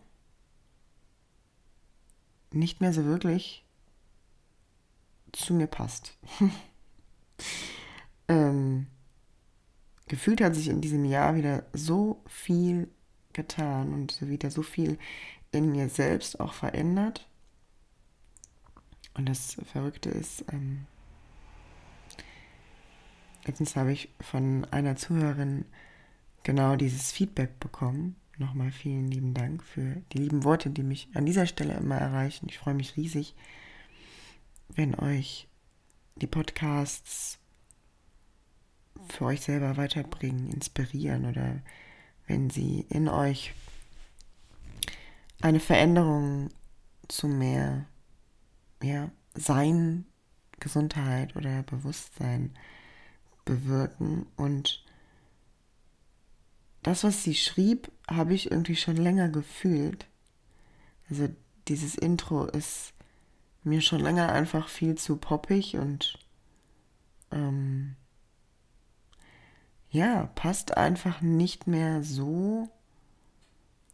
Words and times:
nicht 2.52 2.81
mehr 2.81 2.93
so 2.93 3.05
wirklich 3.05 3.65
zu 5.31 5.53
mir 5.53 5.67
passt. 5.67 6.17
ähm, 8.27 8.88
gefühlt 10.08 10.41
hat 10.41 10.55
sich 10.55 10.67
in 10.67 10.81
diesem 10.81 11.05
Jahr 11.05 11.35
wieder 11.35 11.65
so 11.73 12.23
viel 12.27 12.89
getan 13.33 13.93
und 13.93 14.21
wieder 14.27 14.52
so 14.52 14.63
viel 14.63 14.97
in 15.52 15.72
mir 15.72 15.90
selbst 15.90 16.40
auch 16.40 16.53
verändert. 16.53 17.28
Und 19.14 19.28
das 19.28 19.58
Verrückte 19.72 20.09
ist, 20.09 20.45
ähm, 20.52 20.86
letztens 23.45 23.76
habe 23.76 23.92
ich 23.92 24.09
von 24.22 24.66
einer 24.66 24.95
Zuhörerin 24.95 25.66
genau 26.44 26.76
dieses 26.76 27.12
Feedback 27.12 27.59
bekommen. 27.59 28.16
Nochmal 28.38 28.72
vielen 28.72 29.09
lieben 29.09 29.34
Dank 29.34 29.64
für 29.64 30.04
die 30.14 30.20
lieben 30.20 30.44
Worte, 30.44 30.70
die 30.70 30.84
mich 30.84 31.09
an 31.16 31.26
dieser 31.26 31.48
Stelle 31.48 31.73
immer 31.73 31.98
erreichen. 31.98 32.48
Ich 32.50 32.59
freue 32.59 32.76
mich 32.76 32.95
riesig, 32.95 33.33
wenn 34.70 34.94
euch 34.94 35.48
die 36.17 36.27
Podcasts 36.27 37.39
für 39.10 39.26
euch 39.26 39.42
selber 39.42 39.77
weiterbringen, 39.77 40.52
inspirieren 40.52 41.26
oder 41.26 41.61
wenn 42.27 42.50
sie 42.50 42.86
in 42.89 43.08
euch 43.08 43.54
eine 45.42 45.59
Veränderung 45.59 46.49
zu 47.08 47.27
mehr 47.27 47.86
ja, 48.81 49.09
Sein, 49.33 50.05
Gesundheit 50.59 51.36
oder 51.36 51.64
Bewusstsein 51.64 52.58
bewirken. 53.45 54.26
Und 54.36 54.83
das, 56.83 57.03
was 57.03 57.23
sie 57.23 57.36
schrieb, 57.36 57.92
habe 58.09 58.33
ich 58.33 58.52
irgendwie 58.52 58.76
schon 58.76 58.97
länger 58.97 59.30
gefühlt. 59.30 60.08
Also 61.09 61.30
dieses 61.67 61.95
Intro 61.95 62.45
ist 62.45 62.93
mir 63.64 63.81
schon 63.81 63.99
länger 63.99 64.31
einfach 64.31 64.70
viel 64.70 64.95
zu 64.95 65.17
poppig 65.17 65.76
und 65.77 66.17
ähm, 67.31 67.95
ja, 69.89 70.27
passt 70.36 70.77
einfach 70.77 71.21
nicht 71.21 71.67
mehr 71.67 72.03
so 72.03 72.70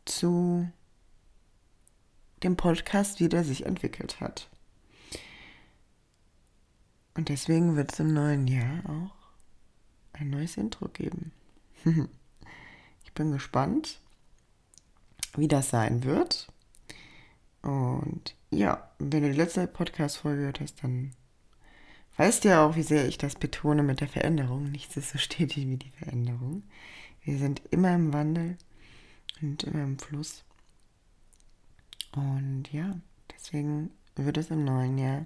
zu 0.05 0.67
dem 2.43 2.57
Podcast, 2.57 3.19
wie 3.19 3.29
der 3.29 3.43
sich 3.43 3.65
entwickelt 3.65 4.19
hat. 4.19 4.49
Und 7.15 7.29
deswegen 7.29 7.75
wird 7.75 7.93
es 7.93 7.99
im 7.99 8.13
neuen 8.13 8.47
Jahr 8.47 8.83
auch 8.89 9.15
ein 10.13 10.29
neues 10.29 10.57
Intro 10.57 10.87
geben. 10.87 11.31
ich 13.03 13.13
bin 13.13 13.31
gespannt, 13.31 13.99
wie 15.35 15.47
das 15.47 15.69
sein 15.69 16.03
wird. 16.03 16.47
Und 17.61 18.35
ja, 18.49 18.89
wenn 18.99 19.23
du 19.23 19.31
die 19.31 19.37
letzte 19.37 19.67
Podcast-Folge 19.67 20.39
gehört 20.39 20.59
hast, 20.59 20.83
dann 20.83 21.11
weißt 22.17 22.43
du 22.43 22.49
ja 22.49 22.65
auch, 22.65 22.75
wie 22.75 22.83
sehr 22.83 23.07
ich 23.07 23.17
das 23.17 23.35
betone 23.35 23.83
mit 23.83 24.01
der 24.01 24.07
Veränderung. 24.07 24.71
Nichts 24.71 24.97
ist 24.97 25.11
so 25.11 25.17
stetig 25.17 25.67
wie 25.67 25.77
die 25.77 25.91
Veränderung. 25.91 26.63
Wir 27.23 27.37
sind 27.37 27.61
immer 27.71 27.93
im 27.95 28.11
Wandel 28.11 28.57
und 29.41 29.63
immer 29.63 29.83
im 29.83 29.97
Fluss. 29.97 30.43
Und 32.15 32.71
ja, 32.71 32.95
deswegen 33.35 33.91
wird 34.15 34.37
es 34.37 34.51
im 34.51 34.63
neuen 34.63 34.97
Jahr 34.97 35.25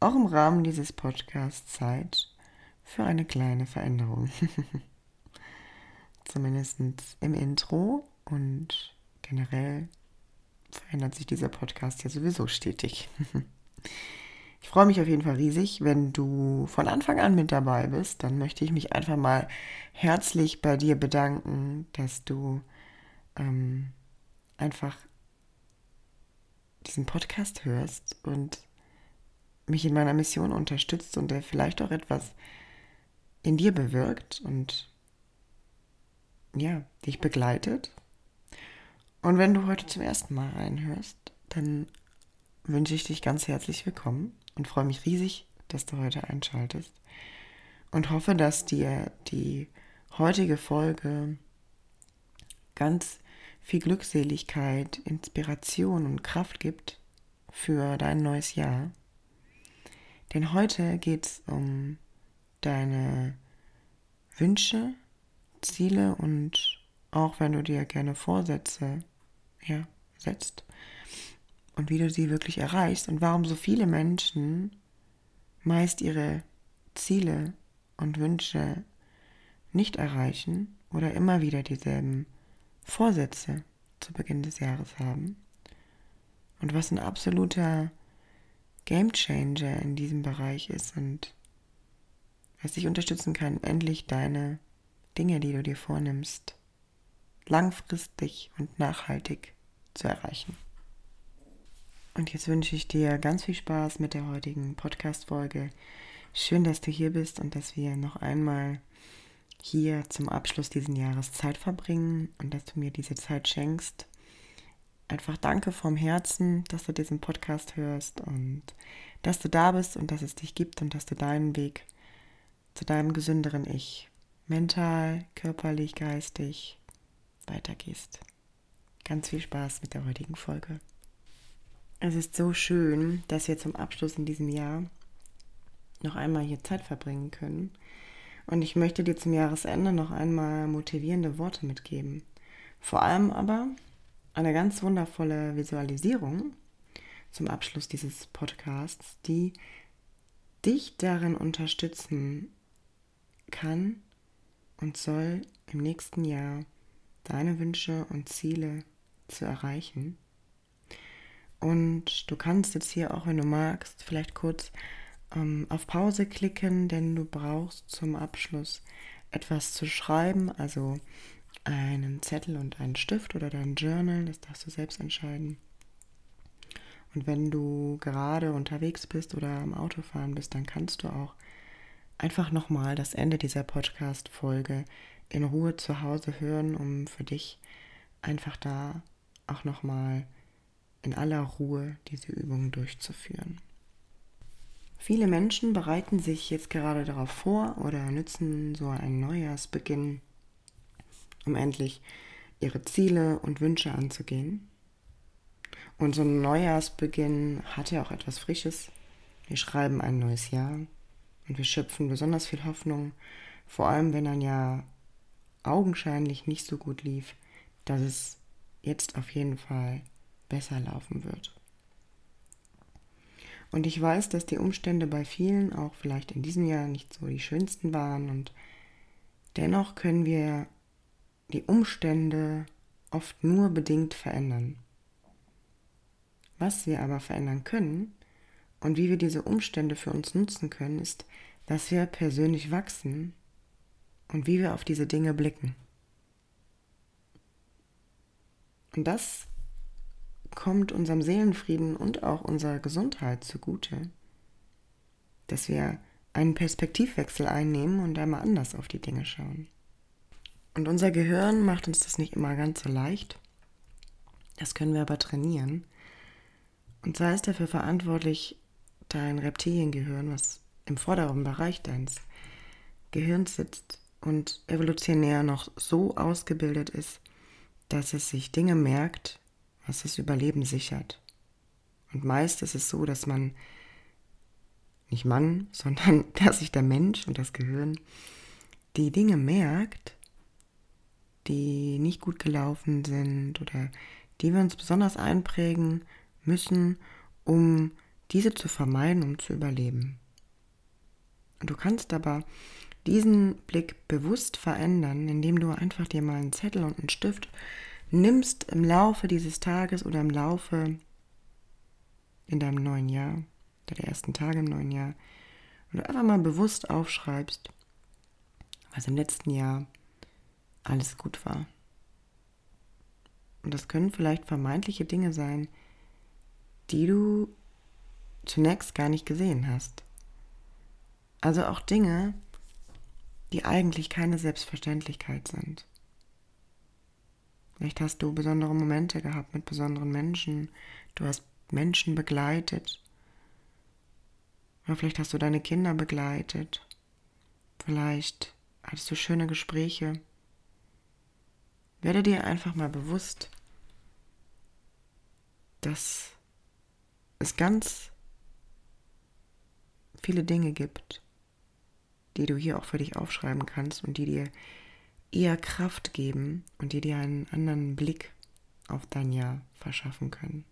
auch 0.00 0.14
im 0.14 0.26
Rahmen 0.26 0.64
dieses 0.64 0.92
Podcasts 0.92 1.72
Zeit 1.72 2.28
für 2.84 3.04
eine 3.04 3.24
kleine 3.24 3.66
Veränderung. 3.66 4.30
Zumindest 6.24 6.78
im 7.20 7.34
Intro 7.34 8.06
und 8.24 8.94
generell 9.22 9.88
verändert 10.70 11.14
sich 11.14 11.26
dieser 11.26 11.48
Podcast 11.48 12.04
ja 12.04 12.10
sowieso 12.10 12.46
stetig. 12.46 13.08
Ich 14.64 14.68
freue 14.68 14.86
mich 14.86 15.00
auf 15.00 15.08
jeden 15.08 15.22
Fall 15.22 15.34
riesig, 15.34 15.80
wenn 15.80 16.12
du 16.12 16.66
von 16.68 16.86
Anfang 16.86 17.18
an 17.18 17.34
mit 17.34 17.50
dabei 17.50 17.88
bist. 17.88 18.22
Dann 18.22 18.38
möchte 18.38 18.64
ich 18.64 18.70
mich 18.70 18.92
einfach 18.92 19.16
mal 19.16 19.48
herzlich 19.90 20.62
bei 20.62 20.76
dir 20.76 20.94
bedanken, 20.94 21.88
dass 21.94 22.22
du 22.22 22.60
ähm, 23.36 23.88
einfach 24.58 24.96
diesen 26.82 27.06
Podcast 27.06 27.64
hörst 27.64 28.16
und 28.22 28.58
mich 29.66 29.84
in 29.84 29.94
meiner 29.94 30.14
Mission 30.14 30.52
unterstützt 30.52 31.16
und 31.16 31.30
der 31.30 31.42
vielleicht 31.42 31.82
auch 31.82 31.90
etwas 31.90 32.32
in 33.42 33.56
dir 33.56 33.72
bewirkt 33.72 34.40
und 34.44 34.88
ja, 36.54 36.82
dich 37.06 37.20
begleitet. 37.20 37.90
Und 39.22 39.38
wenn 39.38 39.54
du 39.54 39.66
heute 39.66 39.86
zum 39.86 40.02
ersten 40.02 40.34
Mal 40.34 40.50
reinhörst, 40.50 41.16
dann 41.48 41.86
wünsche 42.64 42.94
ich 42.94 43.04
dich 43.04 43.22
ganz 43.22 43.48
herzlich 43.48 43.86
willkommen 43.86 44.36
und 44.54 44.68
freue 44.68 44.84
mich 44.84 45.06
riesig, 45.06 45.46
dass 45.68 45.86
du 45.86 45.96
heute 45.98 46.28
einschaltest 46.28 46.92
und 47.90 48.10
hoffe, 48.10 48.34
dass 48.34 48.64
dir 48.64 49.12
die 49.28 49.68
heutige 50.18 50.56
Folge 50.56 51.38
ganz 52.74 53.18
viel 53.62 53.80
Glückseligkeit, 53.80 54.98
Inspiration 55.04 56.06
und 56.06 56.22
Kraft 56.22 56.60
gibt 56.60 57.00
für 57.50 57.96
dein 57.96 58.18
neues 58.18 58.54
Jahr. 58.54 58.90
Denn 60.34 60.52
heute 60.52 60.98
geht 60.98 61.26
es 61.26 61.42
um 61.46 61.98
deine 62.60 63.36
Wünsche, 64.36 64.94
Ziele 65.60 66.14
und 66.16 66.78
auch 67.10 67.38
wenn 67.38 67.52
du 67.52 67.62
dir 67.62 67.84
gerne 67.84 68.14
Vorsätze 68.14 69.04
ja, 69.64 69.86
setzt 70.18 70.64
und 71.76 71.90
wie 71.90 71.98
du 71.98 72.10
sie 72.10 72.30
wirklich 72.30 72.58
erreichst 72.58 73.08
und 73.08 73.20
warum 73.20 73.44
so 73.44 73.54
viele 73.54 73.86
Menschen 73.86 74.74
meist 75.62 76.00
ihre 76.00 76.42
Ziele 76.94 77.52
und 77.96 78.18
Wünsche 78.18 78.84
nicht 79.72 79.96
erreichen 79.96 80.76
oder 80.90 81.14
immer 81.14 81.40
wieder 81.40 81.62
dieselben 81.62 82.26
Vorsätze 82.84 83.64
zu 84.00 84.12
Beginn 84.12 84.42
des 84.42 84.58
Jahres 84.58 84.98
haben 84.98 85.36
und 86.60 86.74
was 86.74 86.90
ein 86.90 86.98
absoluter 86.98 87.90
Gamechanger 88.84 89.80
in 89.82 89.96
diesem 89.96 90.22
Bereich 90.22 90.70
ist 90.70 90.96
und 90.96 91.34
was 92.62 92.72
dich 92.72 92.86
unterstützen 92.86 93.32
kann, 93.32 93.62
endlich 93.62 94.06
deine 94.06 94.58
Dinge, 95.18 95.40
die 95.40 95.52
du 95.52 95.62
dir 95.62 95.76
vornimmst, 95.76 96.54
langfristig 97.46 98.50
und 98.58 98.78
nachhaltig 98.78 99.54
zu 99.94 100.08
erreichen. 100.08 100.56
Und 102.14 102.32
jetzt 102.32 102.48
wünsche 102.48 102.76
ich 102.76 102.88
dir 102.88 103.18
ganz 103.18 103.44
viel 103.44 103.54
Spaß 103.54 103.98
mit 103.98 104.14
der 104.14 104.26
heutigen 104.26 104.74
Podcast-Folge. 104.74 105.70
Schön, 106.34 106.62
dass 106.62 106.80
du 106.80 106.90
hier 106.90 107.10
bist 107.10 107.40
und 107.40 107.54
dass 107.54 107.76
wir 107.76 107.96
noch 107.96 108.16
einmal 108.16 108.80
hier 109.62 110.02
zum 110.10 110.28
Abschluss 110.28 110.70
dieses 110.70 110.94
Jahres 110.96 111.32
Zeit 111.32 111.56
verbringen 111.56 112.34
und 112.38 112.52
dass 112.52 112.64
du 112.64 112.80
mir 112.80 112.90
diese 112.90 113.14
Zeit 113.14 113.46
schenkst. 113.48 114.06
Einfach 115.06 115.36
danke 115.36 115.72
vom 115.72 115.96
Herzen, 115.96 116.64
dass 116.64 116.84
du 116.84 116.92
diesen 116.92 117.20
Podcast 117.20 117.76
hörst 117.76 118.20
und 118.20 118.62
dass 119.22 119.38
du 119.38 119.48
da 119.48 119.72
bist 119.72 119.96
und 119.96 120.10
dass 120.10 120.20
es 120.22 120.34
dich 120.34 120.54
gibt 120.54 120.82
und 120.82 120.94
dass 120.94 121.06
du 121.06 121.14
deinen 121.14 121.56
Weg 121.56 121.86
zu 122.74 122.84
deinem 122.84 123.12
gesünderen 123.12 123.66
Ich 123.66 124.10
mental, 124.48 125.24
körperlich, 125.36 125.94
geistig 125.94 126.78
weitergehst. 127.46 128.20
Ganz 129.04 129.28
viel 129.28 129.40
Spaß 129.40 129.82
mit 129.82 129.94
der 129.94 130.04
heutigen 130.04 130.34
Folge. 130.34 130.80
Es 132.00 132.16
ist 132.16 132.34
so 132.34 132.52
schön, 132.52 133.22
dass 133.28 133.46
wir 133.46 133.58
zum 133.58 133.76
Abschluss 133.76 134.18
in 134.18 134.24
diesem 134.24 134.48
Jahr 134.48 134.82
noch 136.02 136.16
einmal 136.16 136.42
hier 136.42 136.62
Zeit 136.64 136.82
verbringen 136.82 137.30
können. 137.30 137.70
Und 138.46 138.62
ich 138.62 138.76
möchte 138.76 139.04
dir 139.04 139.16
zum 139.16 139.32
Jahresende 139.32 139.92
noch 139.92 140.10
einmal 140.10 140.66
motivierende 140.66 141.38
Worte 141.38 141.66
mitgeben. 141.66 142.22
Vor 142.80 143.02
allem 143.02 143.30
aber 143.30 143.68
eine 144.34 144.52
ganz 144.52 144.82
wundervolle 144.82 145.56
Visualisierung 145.56 146.54
zum 147.30 147.48
Abschluss 147.48 147.88
dieses 147.88 148.26
Podcasts, 148.26 149.16
die 149.26 149.52
dich 150.64 150.96
darin 150.96 151.36
unterstützen 151.36 152.52
kann 153.50 154.02
und 154.78 154.96
soll 154.96 155.42
im 155.72 155.80
nächsten 155.80 156.24
Jahr 156.24 156.64
deine 157.24 157.58
Wünsche 157.58 158.06
und 158.10 158.28
Ziele 158.28 158.84
zu 159.28 159.44
erreichen. 159.44 160.18
Und 161.60 162.30
du 162.30 162.36
kannst 162.36 162.74
jetzt 162.74 162.90
hier 162.90 163.14
auch, 163.14 163.26
wenn 163.26 163.36
du 163.36 163.44
magst, 163.44 164.02
vielleicht 164.02 164.34
kurz 164.34 164.72
ähm, 165.34 165.66
auf 165.68 165.86
Pause 165.86 166.26
klicken, 166.26 166.88
denn 166.88 167.14
du 167.16 167.24
brauchst 167.24 167.90
zum 167.90 168.16
Abschluss 168.16 168.82
etwas 169.30 169.72
zu 169.72 169.86
schreiben, 169.86 170.50
also 170.50 170.98
einen 171.64 172.22
Zettel 172.22 172.56
und 172.56 172.80
einen 172.80 172.96
Stift 172.96 173.34
oder 173.34 173.50
dein 173.50 173.74
Journal, 173.74 174.24
das 174.24 174.40
darfst 174.40 174.66
du 174.66 174.70
selbst 174.70 175.00
entscheiden. 175.00 175.58
Und 177.14 177.26
wenn 177.26 177.50
du 177.50 177.98
gerade 178.00 178.52
unterwegs 178.52 179.06
bist 179.06 179.34
oder 179.34 179.48
am 179.48 179.74
Autofahren 179.74 180.34
bist, 180.34 180.54
dann 180.54 180.66
kannst 180.66 181.02
du 181.02 181.08
auch 181.08 181.34
einfach 182.18 182.50
nochmal 182.50 182.94
das 182.94 183.14
Ende 183.14 183.38
dieser 183.38 183.64
Podcast-Folge 183.64 184.84
in 185.28 185.44
Ruhe 185.44 185.76
zu 185.76 186.00
Hause 186.02 186.40
hören, 186.40 186.74
um 186.74 187.06
für 187.06 187.24
dich 187.24 187.58
einfach 188.22 188.56
da 188.56 189.02
auch 189.46 189.64
nochmal 189.64 190.26
in 191.02 191.14
aller 191.14 191.40
Ruhe 191.40 191.96
diese 192.08 192.32
Übungen 192.32 192.70
durchzuführen. 192.70 193.60
Viele 195.02 195.26
Menschen 195.26 195.72
bereiten 195.72 196.20
sich 196.20 196.48
jetzt 196.50 196.70
gerade 196.70 197.04
darauf 197.04 197.28
vor 197.28 197.74
oder 197.78 198.08
nützen 198.12 198.76
so 198.76 198.88
einen 198.88 199.18
Neujahrsbeginn, 199.18 200.20
um 201.44 201.56
endlich 201.56 202.00
ihre 202.60 202.82
Ziele 202.82 203.40
und 203.40 203.60
Wünsche 203.60 203.90
anzugehen. 203.90 204.68
Und 205.98 206.14
so 206.14 206.22
ein 206.22 206.40
Neujahrsbeginn 206.40 207.64
hat 207.64 207.90
ja 207.90 208.00
auch 208.00 208.12
etwas 208.12 208.38
Frisches. 208.38 208.92
Wir 209.48 209.56
schreiben 209.56 210.00
ein 210.00 210.20
neues 210.20 210.52
Jahr 210.52 210.70
und 210.70 211.58
wir 211.58 211.64
schöpfen 211.64 212.06
besonders 212.06 212.46
viel 212.46 212.62
Hoffnung, 212.62 213.10
vor 213.66 213.88
allem 213.88 214.12
wenn 214.12 214.28
ein 214.28 214.40
Jahr 214.40 214.84
augenscheinlich 215.64 216.46
nicht 216.46 216.64
so 216.64 216.78
gut 216.78 217.02
lief, 217.02 217.34
dass 217.86 218.00
es 218.00 218.36
jetzt 218.82 219.18
auf 219.18 219.30
jeden 219.30 219.58
Fall 219.58 220.00
besser 220.48 220.78
laufen 220.78 221.24
wird. 221.24 221.52
Und 223.72 223.86
ich 223.86 224.00
weiß, 224.00 224.28
dass 224.28 224.44
die 224.46 224.58
Umstände 224.58 225.06
bei 225.06 225.24
vielen 225.24 225.72
auch 225.72 225.94
vielleicht 225.94 226.32
in 226.32 226.42
diesem 226.42 226.66
Jahr 226.66 226.86
nicht 226.86 227.12
so 227.14 227.26
die 227.26 227.40
schönsten 227.40 227.92
waren 227.94 228.28
und 228.28 228.52
dennoch 229.56 229.94
können 229.94 230.26
wir 230.26 230.66
die 231.52 231.62
Umstände 231.62 232.66
oft 233.10 233.42
nur 233.42 233.70
bedingt 233.70 234.12
verändern. 234.12 234.76
Was 236.58 236.86
wir 236.86 237.00
aber 237.00 237.18
verändern 237.18 237.64
können 237.64 238.14
und 238.80 238.98
wie 238.98 239.08
wir 239.08 239.16
diese 239.16 239.42
Umstände 239.42 239.96
für 239.96 240.12
uns 240.12 240.34
nutzen 240.34 240.68
können, 240.68 240.98
ist, 240.98 241.24
dass 241.64 241.90
wir 241.90 242.04
persönlich 242.04 242.70
wachsen 242.70 243.32
und 244.28 244.46
wie 244.46 244.58
wir 244.58 244.74
auf 244.74 244.84
diese 244.84 245.06
Dinge 245.06 245.32
blicken. 245.32 245.74
Und 248.94 249.04
das 249.04 249.46
kommt 250.54 250.92
unserem 250.92 251.22
Seelenfrieden 251.22 251.96
und 251.96 252.22
auch 252.22 252.42
unserer 252.42 252.78
Gesundheit 252.78 253.44
zugute, 253.44 254.10
dass 255.46 255.68
wir 255.68 255.98
einen 256.32 256.54
Perspektivwechsel 256.54 257.46
einnehmen 257.46 258.00
und 258.00 258.18
einmal 258.18 258.42
anders 258.42 258.74
auf 258.74 258.88
die 258.88 259.00
Dinge 259.00 259.24
schauen. 259.24 259.68
Und 260.74 260.88
unser 260.88 261.10
Gehirn 261.10 261.62
macht 261.64 261.86
uns 261.86 262.00
das 262.00 262.18
nicht 262.18 262.34
immer 262.34 262.56
ganz 262.56 262.82
so 262.82 262.88
leicht. 262.88 263.38
Das 264.56 264.74
können 264.74 264.94
wir 264.94 265.02
aber 265.02 265.18
trainieren. 265.18 265.84
Und 267.04 267.16
sei 267.16 267.32
es 267.32 267.42
dafür 267.42 267.66
verantwortlich, 267.66 268.58
dein 269.08 269.38
Reptiliengehirn, 269.38 270.32
was 270.32 270.60
im 270.86 270.96
vorderen 270.96 271.44
Bereich 271.44 271.82
deines 271.82 272.16
Gehirns 273.10 273.56
sitzt 273.56 273.98
und 274.20 274.62
evolutionär 274.68 275.42
noch 275.42 275.70
so 275.76 276.16
ausgebildet 276.16 276.90
ist, 276.90 277.20
dass 277.88 278.14
es 278.14 278.30
sich 278.30 278.52
Dinge 278.52 278.74
merkt, 278.74 279.38
was 279.86 280.02
das 280.02 280.18
Überleben 280.18 280.64
sichert. 280.64 281.20
Und 282.12 282.24
meist 282.24 282.62
ist 282.62 282.74
es 282.74 282.88
so, 282.88 283.04
dass 283.04 283.26
man, 283.26 283.52
nicht 285.10 285.24
Mann, 285.24 285.68
sondern 285.72 286.24
dass 286.34 286.60
sich 286.60 286.72
der 286.72 286.82
Mensch 286.82 287.26
und 287.26 287.38
das 287.38 287.52
Gehirn 287.52 287.98
die 288.96 289.10
Dinge 289.10 289.36
merkt, 289.36 290.16
die 291.46 291.98
nicht 291.98 292.20
gut 292.20 292.38
gelaufen 292.38 293.04
sind 293.04 293.60
oder 293.60 293.90
die 294.40 294.52
wir 294.52 294.60
uns 294.60 294.76
besonders 294.76 295.16
einprägen 295.16 296.04
müssen, 296.44 296.98
um 297.44 297.92
diese 298.30 298.54
zu 298.54 298.68
vermeiden, 298.68 299.22
um 299.22 299.38
zu 299.38 299.52
überleben. 299.52 300.18
Und 301.60 301.70
du 301.70 301.76
kannst 301.76 302.12
aber 302.12 302.44
diesen 303.06 303.56
Blick 303.66 304.08
bewusst 304.08 304.56
verändern, 304.56 305.28
indem 305.28 305.58
du 305.58 305.70
einfach 305.70 306.06
dir 306.06 306.22
mal 306.22 306.36
einen 306.36 306.52
Zettel 306.52 306.84
und 306.84 306.98
einen 306.98 307.08
Stift 307.08 307.48
nimmst 308.12 308.64
im 308.64 308.84
Laufe 308.84 309.26
dieses 309.26 309.58
Tages 309.58 310.04
oder 310.04 310.20
im 310.20 310.30
Laufe 310.30 310.96
in 312.46 312.60
deinem 312.60 312.82
neuen 312.82 313.08
Jahr, 313.08 313.42
der 313.88 314.06
ersten 314.06 314.32
Tage 314.34 314.60
im 314.60 314.66
neuen 314.66 314.92
Jahr, 314.92 315.14
und 315.92 315.98
du 315.98 316.08
einfach 316.08 316.22
mal 316.22 316.38
bewusst 316.38 316.90
aufschreibst, 316.90 317.70
was 318.94 319.08
im 319.08 319.16
letzten 319.16 319.50
Jahr 319.50 319.86
alles 320.84 321.16
gut 321.16 321.44
war. 321.44 321.66
Und 323.62 323.72
das 323.72 323.88
können 323.88 324.10
vielleicht 324.10 324.44
vermeintliche 324.44 325.04
Dinge 325.04 325.32
sein, 325.32 325.68
die 326.90 327.06
du 327.06 327.48
zunächst 328.44 328.94
gar 328.94 329.08
nicht 329.08 329.24
gesehen 329.24 329.68
hast. 329.68 330.02
Also 331.40 331.64
auch 331.66 331.80
Dinge, 331.80 332.34
die 333.52 333.64
eigentlich 333.64 334.08
keine 334.08 334.38
Selbstverständlichkeit 334.38 335.48
sind. 335.48 335.86
Vielleicht 337.82 338.00
hast 338.00 338.22
du 338.22 338.32
besondere 338.32 338.72
Momente 338.72 339.20
gehabt 339.20 339.54
mit 339.54 339.64
besonderen 339.64 340.08
Menschen. 340.08 340.68
Du 341.16 341.24
hast 341.24 341.42
Menschen 341.72 342.14
begleitet. 342.14 343.02
Oder 344.86 344.94
vielleicht 344.94 345.18
hast 345.18 345.32
du 345.32 345.38
deine 345.38 345.60
Kinder 345.60 345.92
begleitet. 345.92 346.86
Vielleicht 347.84 348.54
hattest 348.84 349.10
du 349.10 349.16
schöne 349.16 349.48
Gespräche. 349.48 350.12
Werde 352.02 352.22
dir 352.22 352.44
einfach 352.44 352.76
mal 352.76 352.88
bewusst, 352.88 353.50
dass 355.80 356.30
es 357.40 357.56
ganz 357.56 358.12
viele 360.22 360.44
Dinge 360.44 360.70
gibt, 360.72 361.20
die 362.36 362.46
du 362.46 362.56
hier 362.56 362.78
auch 362.78 362.84
für 362.84 362.98
dich 362.98 363.16
aufschreiben 363.16 363.66
kannst 363.66 364.04
und 364.04 364.18
die 364.18 364.26
dir 364.26 364.52
eher 365.32 365.56
Kraft 365.56 366.12
geben 366.12 366.64
und 366.78 366.92
die 366.92 367.00
dir 367.00 367.16
einen 367.16 367.48
anderen 367.50 367.96
Blick 367.96 368.32
auf 368.86 369.06
dein 369.06 369.32
Jahr 369.32 369.62
verschaffen 369.74 370.30
können. 370.30 370.64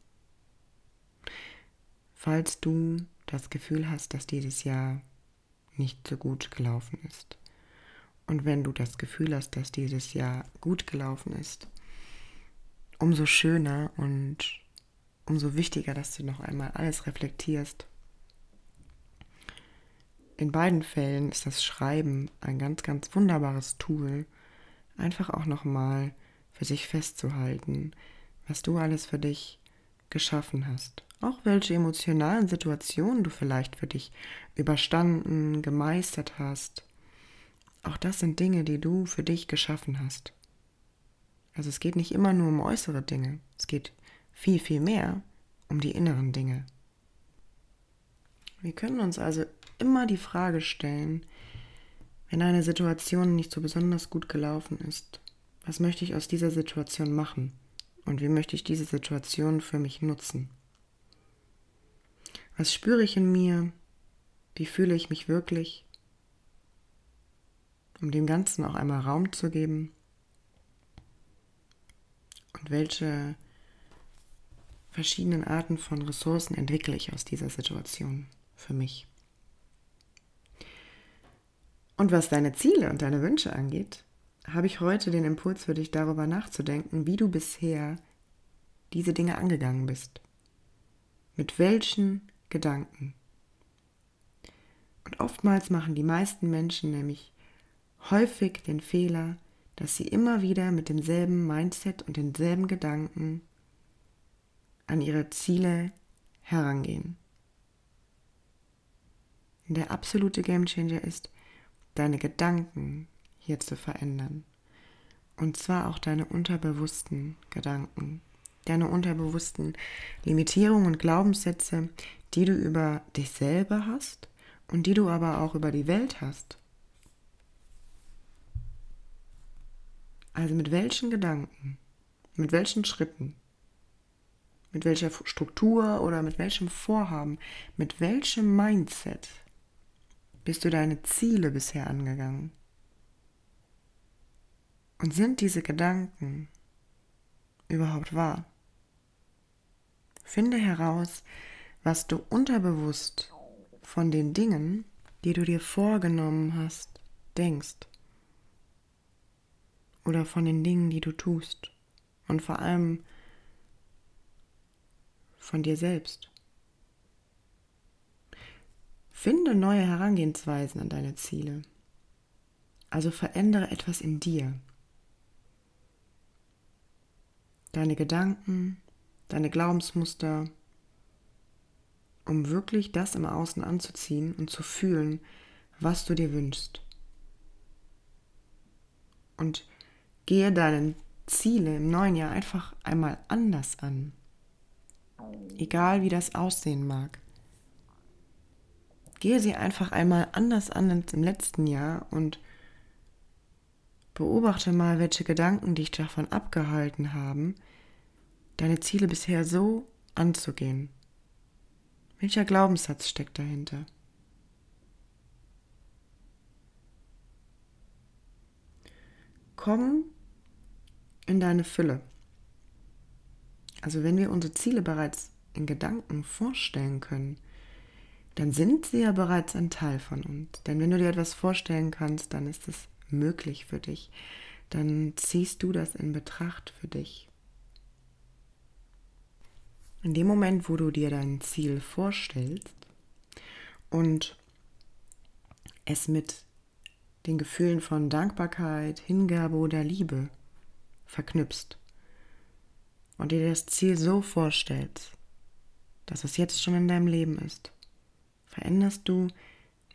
Falls 2.15 2.61
du 2.61 2.99
das 3.27 3.51
Gefühl 3.51 3.91
hast, 3.91 4.15
dass 4.15 4.27
dieses 4.27 4.65
Jahr 4.65 5.01
nicht 5.77 6.07
so 6.07 6.17
gut 6.17 6.51
gelaufen 6.51 6.99
ist 7.09 7.39
und 8.27 8.45
wenn 8.45 8.63
du 8.63 8.71
das 8.71 8.99
Gefühl 8.99 9.35
hast, 9.35 9.57
dass 9.57 9.73
dieses 9.73 10.13
Jahr 10.13 10.45
gut 10.61 10.87
gelaufen 10.87 11.33
ist, 11.33 11.67
umso 12.99 13.27
schöner 13.27 13.91
und 13.97 14.61
umso 15.27 15.55
wichtiger, 15.55 15.95
dass 15.95 16.17
du 16.17 16.25
noch 16.25 16.41
einmal 16.41 16.71
alles 16.73 17.07
reflektierst. 17.07 17.87
In 20.37 20.53
beiden 20.53 20.83
Fällen 20.83 21.31
ist 21.31 21.47
das 21.47 21.65
Schreiben 21.65 22.31
ein 22.41 22.59
ganz, 22.59 22.83
ganz 22.83 23.15
wunderbares 23.15 23.79
Tool, 23.79 24.27
einfach 25.01 25.31
auch 25.31 25.47
nochmal 25.47 26.13
für 26.53 26.65
sich 26.65 26.87
festzuhalten, 26.87 27.93
was 28.47 28.63
du 28.63 28.79
alles 28.79 29.07
für 29.07 29.19
dich 29.19 29.59
geschaffen 30.11 30.67
hast. 30.67 31.05
Auch 31.21 31.39
welche 31.45 31.75
emotionalen 31.75 32.49
Situationen 32.49 33.23
du 33.23 33.31
vielleicht 33.31 33.77
für 33.77 33.87
dich 33.87 34.13
überstanden, 34.55 35.63
gemeistert 35.63 36.39
hast. 36.39 36.85
Auch 37.83 37.97
das 37.97 38.21
sind 38.21 38.41
Dinge, 38.41 38.65
die 38.65 38.81
du 38.81 39.07
für 39.07 39.23
dich 39.23 39.49
geschaffen 39.49 40.01
hast. 40.01 40.33
Also 41.55 41.69
es 41.69 41.81
geht 41.81 41.97
nicht 41.97 42.13
immer 42.13 42.33
nur 42.33 42.49
um 42.49 42.61
äußere 42.61 43.03
Dinge, 43.03 43.41
es 43.59 43.67
geht 43.67 43.93
viel, 44.33 44.59
viel 44.59 44.81
mehr 44.81 45.23
um 45.69 45.81
die 45.81 45.91
inneren 45.91 46.33
Dinge. 46.33 46.65
Wir 48.63 48.73
können 48.73 49.01
uns 49.01 49.19
also 49.19 49.45
immer 49.79 50.07
die 50.07 50.17
Frage 50.17 50.61
stellen, 50.61 51.25
wenn 52.31 52.43
eine 52.43 52.63
Situation 52.63 53.35
nicht 53.35 53.51
so 53.51 53.61
besonders 53.61 54.09
gut 54.09 54.29
gelaufen 54.29 54.79
ist, 54.79 55.21
was 55.67 55.81
möchte 55.81 56.05
ich 56.05 56.15
aus 56.15 56.29
dieser 56.29 56.51
Situation 56.51 57.13
machen 57.13 57.53
und 58.05 58.21
wie 58.21 58.29
möchte 58.29 58.57
ich 58.57 58.65
diese 58.65 58.85
Situation 58.85 59.61
für 59.61 59.79
mich 59.79 60.01
nutzen? 60.01 60.49
Was 62.57 62.73
spüre 62.73 63.03
ich 63.03 63.17
in 63.17 63.31
mir? 63.31 63.73
Wie 64.55 64.67
fühle 64.67 64.95
ich 64.95 65.11
mich 65.11 65.29
wirklich? 65.29 65.85
Um 68.01 68.11
dem 68.11 68.27
Ganzen 68.27 68.65
auch 68.65 68.75
einmal 68.75 69.01
Raum 69.01 69.33
zu 69.33 69.51
geben. 69.51 69.93
Und 72.59 72.71
welche 72.71 73.35
verschiedenen 74.91 75.45
Arten 75.45 75.79
von 75.79 76.03
Ressourcen 76.03 76.55
entwickle 76.55 76.97
ich 76.97 77.13
aus 77.13 77.25
dieser 77.25 77.51
Situation 77.51 78.27
für 78.55 78.75
mich? 78.75 79.10
Und 82.01 82.13
was 82.13 82.31
deine 82.31 82.55
Ziele 82.55 82.89
und 82.89 83.03
deine 83.03 83.21
Wünsche 83.21 83.55
angeht, 83.55 84.05
habe 84.47 84.67
ich 84.67 84.81
heute 84.81 85.11
den 85.11 85.23
Impuls 85.23 85.67
für 85.67 85.75
dich 85.75 85.91
darüber 85.91 86.27
nachzudenken, 86.27 87.07
wie 87.07 87.17
du 87.17 87.29
bisher 87.29 87.97
diese 88.95 89.13
Dinge 89.13 89.37
angegangen 89.37 89.85
bist. 89.85 90.23
Mit 91.37 91.59
welchen 91.59 92.23
Gedanken. 92.49 93.13
Und 95.05 95.21
oftmals 95.21 95.69
machen 95.69 95.95
die 95.95 96.03
meisten 96.03 96.49
Menschen 96.49 96.91
nämlich 96.91 97.35
häufig 98.11 98.63
den 98.63 98.81
Fehler, 98.81 99.37
dass 99.77 99.95
sie 99.95 100.09
immer 100.09 100.41
wieder 100.41 100.73
mit 100.73 100.89
demselben 100.89 101.47
Mindset 101.47 102.01
und 102.05 102.17
denselben 102.17 102.67
Gedanken 102.67 103.43
an 104.87 105.03
ihre 105.03 105.29
Ziele 105.29 105.93
herangehen. 106.41 107.19
Der 109.69 109.91
absolute 109.91 110.41
Gamechanger 110.41 111.05
ist, 111.05 111.29
deine 111.95 112.19
Gedanken 112.19 113.09
hier 113.39 113.61
zu 113.61 113.77
verändern. 113.77 114.45
Und 115.37 115.57
zwar 115.57 115.89
auch 115.89 115.99
deine 115.99 116.27
unterbewussten 116.27 117.37
Gedanken, 117.49 118.21
deine 118.67 118.89
unterbewussten 118.89 119.75
Limitierungen 120.25 120.87
und 120.87 120.99
Glaubenssätze, 120.99 121.89
die 122.35 122.45
du 122.45 122.53
über 122.53 123.03
dich 123.17 123.31
selber 123.31 123.87
hast 123.87 124.29
und 124.69 124.87
die 124.87 124.95
du 124.95 125.09
aber 125.09 125.41
auch 125.41 125.55
über 125.55 125.71
die 125.73 125.87
Welt 125.87 126.21
hast. 126.21 126.59
Also 130.33 130.55
mit 130.55 130.71
welchen 130.71 131.11
Gedanken, 131.11 131.79
mit 132.35 132.53
welchen 132.53 132.85
Schritten, 132.85 133.35
mit 134.73 134.85
welcher 134.85 135.11
Struktur 135.25 136.01
oder 136.03 136.23
mit 136.23 136.39
welchem 136.39 136.69
Vorhaben, 136.69 137.39
mit 137.77 138.01
welchem 138.01 138.55
Mindset 138.55 139.29
bist 140.45 140.65
du 140.65 140.71
deine 140.71 141.03
Ziele 141.03 141.51
bisher 141.51 141.87
angegangen? 141.87 142.53
Und 144.99 145.15
sind 145.15 145.41
diese 145.41 145.63
Gedanken 145.63 146.49
überhaupt 147.69 148.15
wahr? 148.15 148.45
Finde 150.25 150.59
heraus, 150.59 151.25
was 151.83 152.07
du 152.07 152.25
unterbewusst 152.29 153.33
von 153.83 154.11
den 154.11 154.35
Dingen, 154.35 154.85
die 155.25 155.33
du 155.33 155.45
dir 155.45 155.61
vorgenommen 155.61 156.55
hast, 156.55 157.01
denkst. 157.37 157.77
Oder 160.05 160.25
von 160.25 160.45
den 160.45 160.63
Dingen, 160.63 160.91
die 160.91 161.01
du 161.01 161.13
tust. 161.13 161.73
Und 162.29 162.43
vor 162.43 162.61
allem 162.61 163.05
von 165.39 165.63
dir 165.63 165.77
selbst. 165.77 166.31
Finde 169.23 169.55
neue 169.55 169.83
Herangehensweisen 169.83 170.81
an 170.81 170.89
deine 170.89 171.15
Ziele. 171.15 171.61
Also 172.89 173.11
verändere 173.11 173.71
etwas 173.71 174.01
in 174.01 174.19
dir. 174.19 174.55
Deine 177.73 177.97
Gedanken, 177.97 178.81
deine 179.29 179.51
Glaubensmuster, 179.51 180.49
um 182.25 182.49
wirklich 182.49 182.93
das 182.93 183.15
im 183.15 183.27
Außen 183.27 183.63
anzuziehen 183.63 184.33
und 184.37 184.49
zu 184.49 184.63
fühlen, 184.63 185.21
was 185.81 186.07
du 186.07 186.15
dir 186.15 186.33
wünschst. 186.33 186.81
Und 189.37 189.69
gehe 190.25 190.51
deine 190.51 190.95
Ziele 191.27 191.77
im 191.77 191.91
neuen 191.91 192.17
Jahr 192.17 192.31
einfach 192.31 192.75
einmal 192.85 193.19
anders 193.29 193.81
an. 193.81 194.15
Egal 195.59 196.01
wie 196.01 196.09
das 196.09 196.35
aussehen 196.35 196.87
mag. 196.87 197.21
Gehe 199.21 199.39
sie 199.39 199.55
einfach 199.55 199.93
einmal 199.93 200.29
anders 200.33 200.71
an 200.71 200.91
als 200.91 201.13
im 201.13 201.23
letzten 201.23 201.67
Jahr 201.67 202.07
und 202.11 202.41
beobachte 204.15 204.73
mal, 204.73 204.99
welche 204.99 205.25
Gedanken 205.25 205.75
dich 205.75 205.91
davon 205.91 206.33
abgehalten 206.33 207.13
haben, 207.13 207.55
deine 208.57 208.81
Ziele 208.81 209.09
bisher 209.09 209.45
so 209.45 209.87
anzugehen. 210.15 210.89
Welcher 212.19 212.45
Glaubenssatz 212.45 213.09
steckt 213.09 213.39
dahinter? 213.39 213.87
Komm 219.57 220.05
in 221.27 221.41
deine 221.41 221.65
Fülle. 221.65 222.01
Also 223.83 224.03
wenn 224.03 224.17
wir 224.17 224.31
unsere 224.31 224.55
Ziele 224.55 224.81
bereits 224.81 225.31
in 225.53 225.67
Gedanken 225.67 226.25
vorstellen 226.25 227.01
können, 227.01 227.39
dann 228.35 228.53
sind 228.53 228.87
sie 228.87 229.03
ja 229.03 229.13
bereits 229.13 229.57
ein 229.57 229.71
Teil 229.71 229.99
von 229.99 230.23
uns. 230.23 230.63
Denn 230.65 230.81
wenn 230.81 230.91
du 230.91 230.99
dir 230.99 231.09
etwas 231.09 231.35
vorstellen 231.35 231.91
kannst, 231.91 232.33
dann 232.33 232.47
ist 232.47 232.69
es 232.69 232.89
möglich 233.09 233.67
für 233.67 233.81
dich. 233.81 234.11
Dann 234.71 235.15
ziehst 235.17 235.63
du 235.63 235.73
das 235.73 235.95
in 235.95 236.13
Betracht 236.13 236.73
für 236.81 236.89
dich. 236.89 237.29
In 240.03 240.15
dem 240.15 240.27
Moment, 240.27 240.69
wo 240.69 240.77
du 240.77 240.91
dir 240.91 241.11
dein 241.11 241.41
Ziel 241.41 241.81
vorstellst 241.81 242.75
und 243.91 244.37
es 245.85 246.09
mit 246.09 246.45
den 247.27 247.37
Gefühlen 247.37 247.81
von 247.81 248.09
Dankbarkeit, 248.09 249.01
Hingabe 249.01 249.57
oder 249.57 249.85
Liebe 249.85 250.31
verknüpfst 251.07 251.77
und 253.19 253.33
dir 253.33 253.47
das 253.47 253.67
Ziel 253.67 253.99
so 253.99 254.23
vorstellst, 254.23 255.13
dass 256.07 256.25
es 256.25 256.37
jetzt 256.39 256.63
schon 256.63 256.75
in 256.75 256.89
deinem 256.89 257.07
Leben 257.07 257.39
ist, 257.39 257.73
veränderst 258.51 259.09
du 259.09 259.29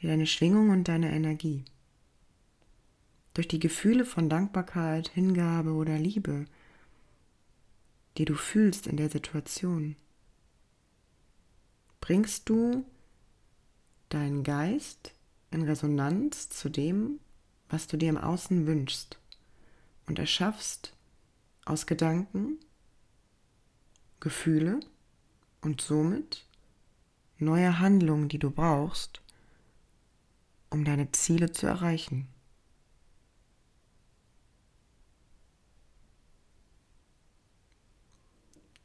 deine 0.01 0.27
Schwingung 0.27 0.69
und 0.71 0.87
deine 0.87 1.11
Energie. 1.11 1.63
Durch 3.33 3.47
die 3.47 3.59
Gefühle 3.59 4.05
von 4.05 4.29
Dankbarkeit, 4.29 5.09
Hingabe 5.09 5.71
oder 5.71 5.97
Liebe 5.97 6.45
die 8.17 8.25
du 8.25 8.35
fühlst 8.35 8.87
in 8.87 8.97
der 8.97 9.09
Situation, 9.09 9.95
bringst 11.99 12.49
du 12.49 12.85
deinen 14.09 14.43
Geist 14.43 15.13
in 15.51 15.63
Resonanz 15.63 16.49
zu 16.49 16.69
dem, 16.69 17.19
was 17.69 17.87
du 17.87 17.97
dir 17.97 18.09
im 18.09 18.17
Außen 18.17 18.67
wünschst 18.67 19.19
und 20.05 20.19
erschaffst 20.19 20.93
aus 21.65 21.87
Gedanken 21.87 22.59
Gefühle 24.19 24.79
und 25.61 25.81
somit 25.81 26.45
neue 27.37 27.79
Handlungen, 27.79 28.29
die 28.29 28.39
du 28.39 28.51
brauchst, 28.51 29.21
um 30.69 30.85
deine 30.85 31.11
Ziele 31.11 31.51
zu 31.51 31.67
erreichen. 31.67 32.27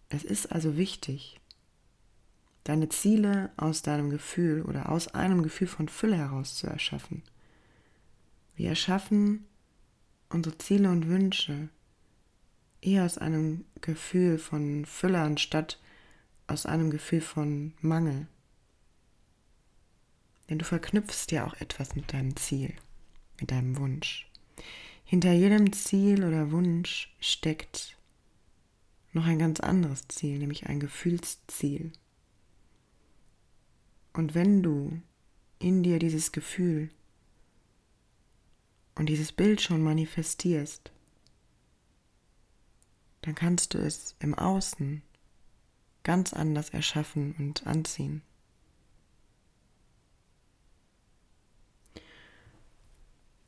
Es 0.08 0.24
ist 0.24 0.50
also 0.50 0.76
wichtig, 0.76 1.40
deine 2.64 2.88
Ziele 2.88 3.52
aus 3.56 3.82
deinem 3.82 4.10
Gefühl 4.10 4.62
oder 4.62 4.90
aus 4.90 5.08
einem 5.08 5.42
Gefühl 5.42 5.68
von 5.68 5.88
Fülle 5.88 6.16
heraus 6.16 6.56
zu 6.56 6.66
erschaffen. 6.66 7.22
Wir 8.56 8.70
erschaffen 8.70 9.46
unsere 10.28 10.58
Ziele 10.58 10.90
und 10.90 11.08
Wünsche 11.08 11.68
eher 12.80 13.04
aus 13.04 13.18
einem 13.18 13.64
Gefühl 13.80 14.38
von 14.38 14.84
Fülle 14.84 15.20
anstatt 15.20 15.78
aus 16.46 16.66
einem 16.66 16.90
Gefühl 16.90 17.20
von 17.20 17.72
Mangel. 17.80 18.26
Denn 20.50 20.58
du 20.58 20.64
verknüpfst 20.64 21.30
ja 21.30 21.46
auch 21.46 21.54
etwas 21.60 21.94
mit 21.94 22.12
deinem 22.12 22.36
Ziel, 22.36 22.74
mit 23.40 23.52
deinem 23.52 23.78
Wunsch. 23.78 24.26
hinter 25.04 25.32
jedem 25.32 25.72
Ziel 25.72 26.24
oder 26.24 26.52
Wunsch 26.52 27.14
steckt 27.18 27.96
noch 29.12 29.26
ein 29.26 29.38
ganz 29.38 29.58
anderes 29.60 30.06
Ziel, 30.08 30.38
nämlich 30.38 30.66
ein 30.66 30.78
Gefühlsziel. 30.78 31.92
Und 34.12 34.34
wenn 34.34 34.62
du 34.62 35.00
in 35.58 35.82
dir 35.82 35.98
dieses 35.98 36.30
Gefühl 36.32 36.90
und 38.94 39.08
dieses 39.08 39.32
Bild 39.32 39.60
schon 39.60 39.82
manifestierst, 39.82 40.92
dann 43.22 43.34
kannst 43.34 43.74
du 43.74 43.78
es 43.78 44.14
im 44.20 44.34
Außen 44.34 45.02
ganz 46.02 46.32
anders 46.32 46.70
erschaffen 46.70 47.34
und 47.38 47.66
anziehen. 47.66 48.22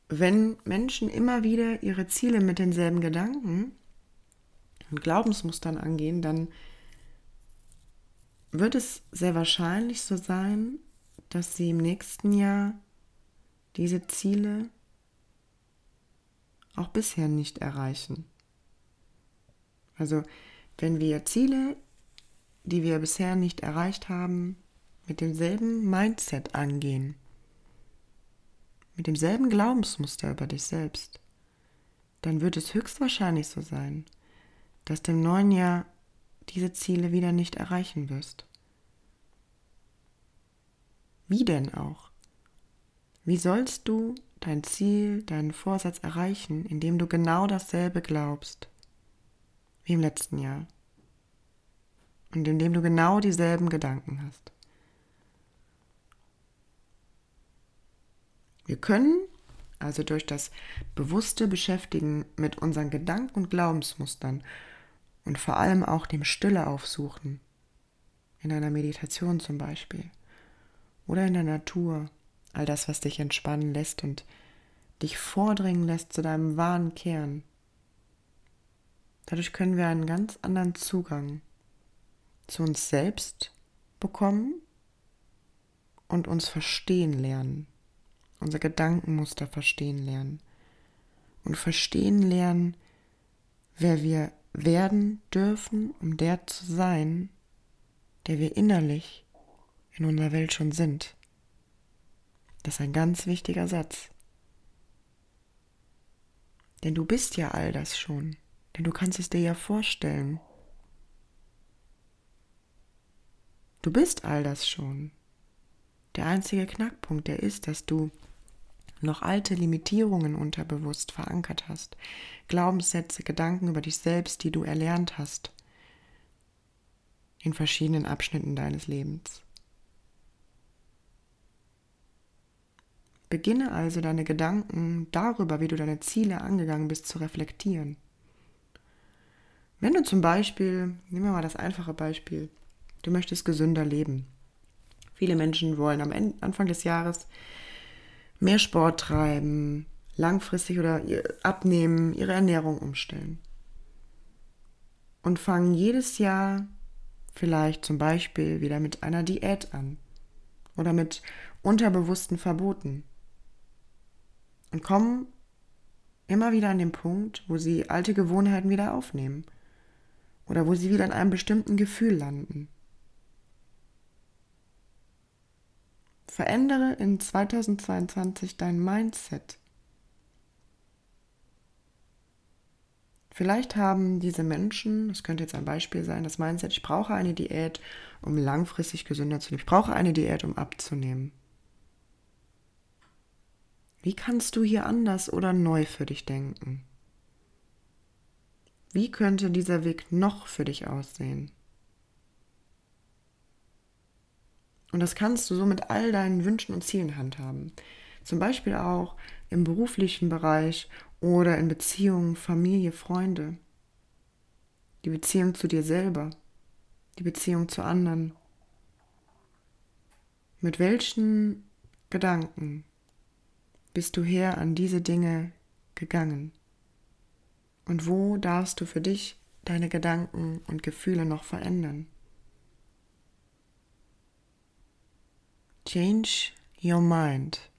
Wenn 0.09 0.57
Menschen 0.65 1.09
immer 1.09 1.43
wieder 1.43 1.81
ihre 1.83 2.07
Ziele 2.07 2.41
mit 2.41 2.59
denselben 2.59 3.01
Gedanken 3.01 3.71
und 4.91 5.01
Glaubensmustern 5.01 5.77
angehen, 5.77 6.21
dann 6.21 6.49
wird 8.51 8.75
es 8.75 9.01
sehr 9.11 9.33
wahrscheinlich 9.33 10.01
so 10.01 10.15
sein, 10.15 10.79
dass 11.29 11.57
sie 11.57 11.71
im 11.71 11.77
nächsten 11.77 12.33
Jahr 12.33 12.75
diese 13.75 14.05
Ziele 14.05 14.69
auch 16.75 16.89
bisher 16.89 17.27
nicht 17.27 17.59
erreichen. 17.59 18.25
Also 19.95 20.23
wenn 20.77 20.99
wir 20.99 21.25
Ziele, 21.25 21.75
die 22.63 22.83
wir 22.83 22.99
bisher 22.99 23.35
nicht 23.35 23.61
erreicht 23.61 24.09
haben, 24.09 24.57
mit 25.07 25.21
demselben 25.21 25.89
Mindset 25.89 26.55
angehen, 26.55 27.15
mit 28.95 29.07
demselben 29.07 29.49
Glaubensmuster 29.49 30.31
über 30.31 30.47
dich 30.47 30.63
selbst, 30.63 31.19
dann 32.21 32.41
wird 32.41 32.57
es 32.57 32.73
höchstwahrscheinlich 32.73 33.47
so 33.47 33.61
sein, 33.61 34.05
dass 34.85 35.01
du 35.01 35.11
im 35.11 35.21
neuen 35.21 35.51
Jahr 35.51 35.85
diese 36.49 36.73
Ziele 36.73 37.11
wieder 37.11 37.31
nicht 37.31 37.55
erreichen 37.55 38.09
wirst. 38.09 38.45
Wie 41.27 41.45
denn 41.45 41.73
auch? 41.73 42.11
Wie 43.25 43.37
sollst 43.37 43.87
du 43.87 44.15
dein 44.39 44.63
Ziel, 44.63 45.23
deinen 45.23 45.53
Vorsatz 45.53 45.99
erreichen, 45.99 46.65
indem 46.65 46.97
du 46.97 47.07
genau 47.07 47.47
dasselbe 47.47 48.01
glaubst 48.01 48.69
wie 49.85 49.93
im 49.93 50.01
letzten 50.01 50.37
Jahr 50.37 50.65
und 52.33 52.47
indem 52.47 52.73
du 52.73 52.81
genau 52.81 53.19
dieselben 53.19 53.69
Gedanken 53.69 54.21
hast? 54.25 54.52
Wir 58.65 58.77
können 58.77 59.27
also 59.83 60.03
durch 60.03 60.25
das 60.25 60.51
bewusste 60.95 61.47
Beschäftigen 61.47 62.25
mit 62.37 62.57
unseren 62.57 62.89
Gedanken 62.89 63.43
und 63.43 63.49
Glaubensmustern 63.49 64.43
und 65.25 65.37
vor 65.37 65.57
allem 65.57 65.83
auch 65.83 66.05
dem 66.05 66.23
Stille 66.23 66.67
aufsuchen, 66.67 67.39
in 68.39 68.51
einer 68.51 68.69
Meditation 68.69 69.39
zum 69.39 69.57
Beispiel. 69.57 70.09
Oder 71.05 71.25
in 71.27 71.33
der 71.33 71.43
Natur, 71.43 72.09
all 72.53 72.65
das, 72.65 72.87
was 72.87 73.01
dich 73.01 73.19
entspannen 73.19 73.73
lässt 73.73 74.03
und 74.03 74.25
dich 75.01 75.17
vordringen 75.17 75.85
lässt 75.85 76.13
zu 76.13 76.21
deinem 76.21 76.55
wahren 76.55 76.95
Kern. 76.95 77.43
Dadurch 79.25 79.53
können 79.53 79.77
wir 79.77 79.87
einen 79.87 80.05
ganz 80.05 80.39
anderen 80.41 80.75
Zugang 80.75 81.41
zu 82.47 82.63
uns 82.63 82.89
selbst 82.89 83.51
bekommen 83.99 84.61
und 86.07 86.27
uns 86.27 86.47
verstehen 86.47 87.13
lernen, 87.13 87.67
unser 88.43 88.59
Gedankenmuster 88.59 89.47
verstehen 89.47 89.97
lernen 89.97 90.39
und 91.43 91.57
verstehen 91.57 92.21
lernen, 92.21 92.75
wer 93.77 94.03
wir 94.03 94.31
werden 94.53 95.21
dürfen, 95.33 95.91
um 95.99 96.17
der 96.17 96.45
zu 96.47 96.65
sein, 96.65 97.29
der 98.27 98.39
wir 98.39 98.55
innerlich 98.55 99.25
in 99.93 100.05
unserer 100.05 100.31
Welt 100.31 100.53
schon 100.53 100.71
sind. 100.71 101.15
Das 102.63 102.75
ist 102.75 102.81
ein 102.81 102.93
ganz 102.93 103.25
wichtiger 103.25 103.67
Satz. 103.67 104.09
Denn 106.83 106.95
du 106.95 107.05
bist 107.05 107.37
ja 107.37 107.51
all 107.51 107.71
das 107.71 107.97
schon, 107.97 108.35
denn 108.75 108.83
du 108.83 108.91
kannst 108.91 109.19
es 109.19 109.29
dir 109.29 109.41
ja 109.41 109.55
vorstellen. 109.55 110.39
Du 113.81 113.91
bist 113.91 114.23
all 114.23 114.43
das 114.43 114.67
schon. 114.67 115.11
Der 116.15 116.25
einzige 116.27 116.65
Knackpunkt, 116.65 117.27
der 117.27 117.41
ist, 117.41 117.67
dass 117.67 117.85
du 117.85 118.11
noch 119.03 119.21
alte 119.21 119.55
Limitierungen 119.55 120.35
unterbewusst 120.35 121.11
verankert 121.11 121.67
hast, 121.67 121.97
Glaubenssätze, 122.47 123.23
Gedanken 123.23 123.67
über 123.67 123.81
dich 123.81 123.97
selbst, 123.97 124.43
die 124.43 124.51
du 124.51 124.63
erlernt 124.63 125.17
hast 125.17 125.51
in 127.43 127.53
verschiedenen 127.53 128.05
Abschnitten 128.05 128.55
deines 128.55 128.87
Lebens. 128.87 129.41
Beginne 133.29 133.71
also 133.71 133.99
deine 133.99 134.23
Gedanken 134.23 135.07
darüber, 135.11 135.59
wie 135.59 135.67
du 135.67 135.75
deine 135.75 135.99
Ziele 135.99 136.41
angegangen 136.41 136.87
bist, 136.87 137.07
zu 137.07 137.17
reflektieren. 137.17 137.97
Wenn 139.79 139.93
du 139.93 140.03
zum 140.03 140.21
Beispiel, 140.21 140.95
nehmen 141.09 141.25
wir 141.25 141.31
mal 141.31 141.41
das 141.41 141.55
einfache 141.55 141.93
Beispiel, 141.93 142.49
du 143.01 143.11
möchtest 143.11 143.43
gesünder 143.43 143.83
leben. 143.83 144.27
Viele 145.15 145.35
Menschen 145.35 145.77
wollen 145.77 146.01
am 146.01 146.13
Anfang 146.41 146.67
des 146.67 146.83
Jahres 146.83 147.27
mehr 148.43 148.59
Sport 148.59 148.99
treiben, 148.99 149.85
langfristig 150.15 150.77
oder 150.77 151.01
abnehmen, 151.41 152.13
ihre 152.13 152.33
Ernährung 152.33 152.77
umstellen. 152.77 153.39
Und 155.21 155.39
fangen 155.39 155.73
jedes 155.73 156.17
Jahr 156.17 156.67
vielleicht 157.33 157.85
zum 157.85 157.97
Beispiel 157.97 158.61
wieder 158.61 158.79
mit 158.79 159.01
einer 159.01 159.23
Diät 159.23 159.73
an 159.73 159.97
oder 160.75 160.93
mit 160.93 161.21
unterbewussten 161.61 162.37
Verboten 162.37 163.03
und 164.71 164.83
kommen 164.83 165.27
immer 166.27 166.51
wieder 166.51 166.69
an 166.69 166.79
den 166.79 166.91
Punkt, 166.91 167.43
wo 167.47 167.57
sie 167.57 167.89
alte 167.89 168.13
Gewohnheiten 168.13 168.69
wieder 168.69 168.93
aufnehmen 168.93 169.45
oder 170.45 170.67
wo 170.67 170.75
sie 170.75 170.89
wieder 170.89 171.05
in 171.05 171.13
einem 171.13 171.29
bestimmten 171.29 171.77
Gefühl 171.77 172.15
landen. 172.15 172.67
Verändere 176.33 176.93
in 176.93 177.19
2022 177.19 178.57
dein 178.57 178.83
Mindset. 178.83 179.59
Vielleicht 183.29 183.75
haben 183.75 184.19
diese 184.19 184.41
Menschen, 184.41 185.09
das 185.09 185.21
könnte 185.21 185.43
jetzt 185.43 185.53
ein 185.53 185.63
Beispiel 185.63 186.03
sein, 186.03 186.23
das 186.23 186.39
Mindset, 186.39 186.71
ich 186.71 186.81
brauche 186.81 187.13
eine 187.13 187.35
Diät, 187.35 187.79
um 188.23 188.35
langfristig 188.35 189.05
gesünder 189.05 189.39
zu 189.39 189.51
leben. 189.51 189.59
Ich 189.59 189.67
brauche 189.67 189.93
eine 189.93 190.11
Diät, 190.11 190.43
um 190.43 190.57
abzunehmen. 190.57 191.33
Wie 194.01 194.15
kannst 194.15 194.55
du 194.55 194.63
hier 194.63 194.87
anders 194.87 195.31
oder 195.31 195.53
neu 195.53 195.85
für 195.85 196.07
dich 196.07 196.25
denken? 196.25 196.83
Wie 198.91 199.11
könnte 199.11 199.51
dieser 199.51 199.83
Weg 199.83 200.11
noch 200.11 200.47
für 200.47 200.65
dich 200.65 200.87
aussehen? 200.87 201.51
Und 204.93 204.99
das 204.99 205.15
kannst 205.15 205.49
du 205.49 205.55
so 205.55 205.65
mit 205.65 205.89
all 205.89 206.11
deinen 206.11 206.45
Wünschen 206.45 206.73
und 206.73 206.83
Zielen 206.83 207.17
handhaben. 207.17 207.73
Zum 208.23 208.37
Beispiel 208.37 208.75
auch 208.75 209.15
im 209.49 209.63
beruflichen 209.63 210.29
Bereich 210.29 210.87
oder 211.19 211.57
in 211.57 211.67
Beziehungen, 211.67 212.35
Familie, 212.35 212.91
Freunde. 212.91 213.57
Die 215.03 215.09
Beziehung 215.09 215.55
zu 215.55 215.67
dir 215.67 215.81
selber, 215.81 216.29
die 217.17 217.23
Beziehung 217.23 217.67
zu 217.69 217.81
anderen. 217.81 218.33
Mit 220.61 220.77
welchen 220.77 221.63
Gedanken 222.11 222.83
bist 223.95 224.15
du 224.15 224.23
her 224.23 224.59
an 224.59 224.75
diese 224.75 225.01
Dinge 225.01 225.51
gegangen? 225.95 226.51
Und 227.85 228.05
wo 228.05 228.37
darfst 228.37 228.79
du 228.79 228.85
für 228.85 229.01
dich 229.01 229.39
deine 229.65 229.89
Gedanken 229.89 230.61
und 230.67 230.83
Gefühle 230.83 231.25
noch 231.25 231.43
verändern? 231.43 232.05
Change 235.85 236.51
your 236.81 237.01
mind. 237.01 237.69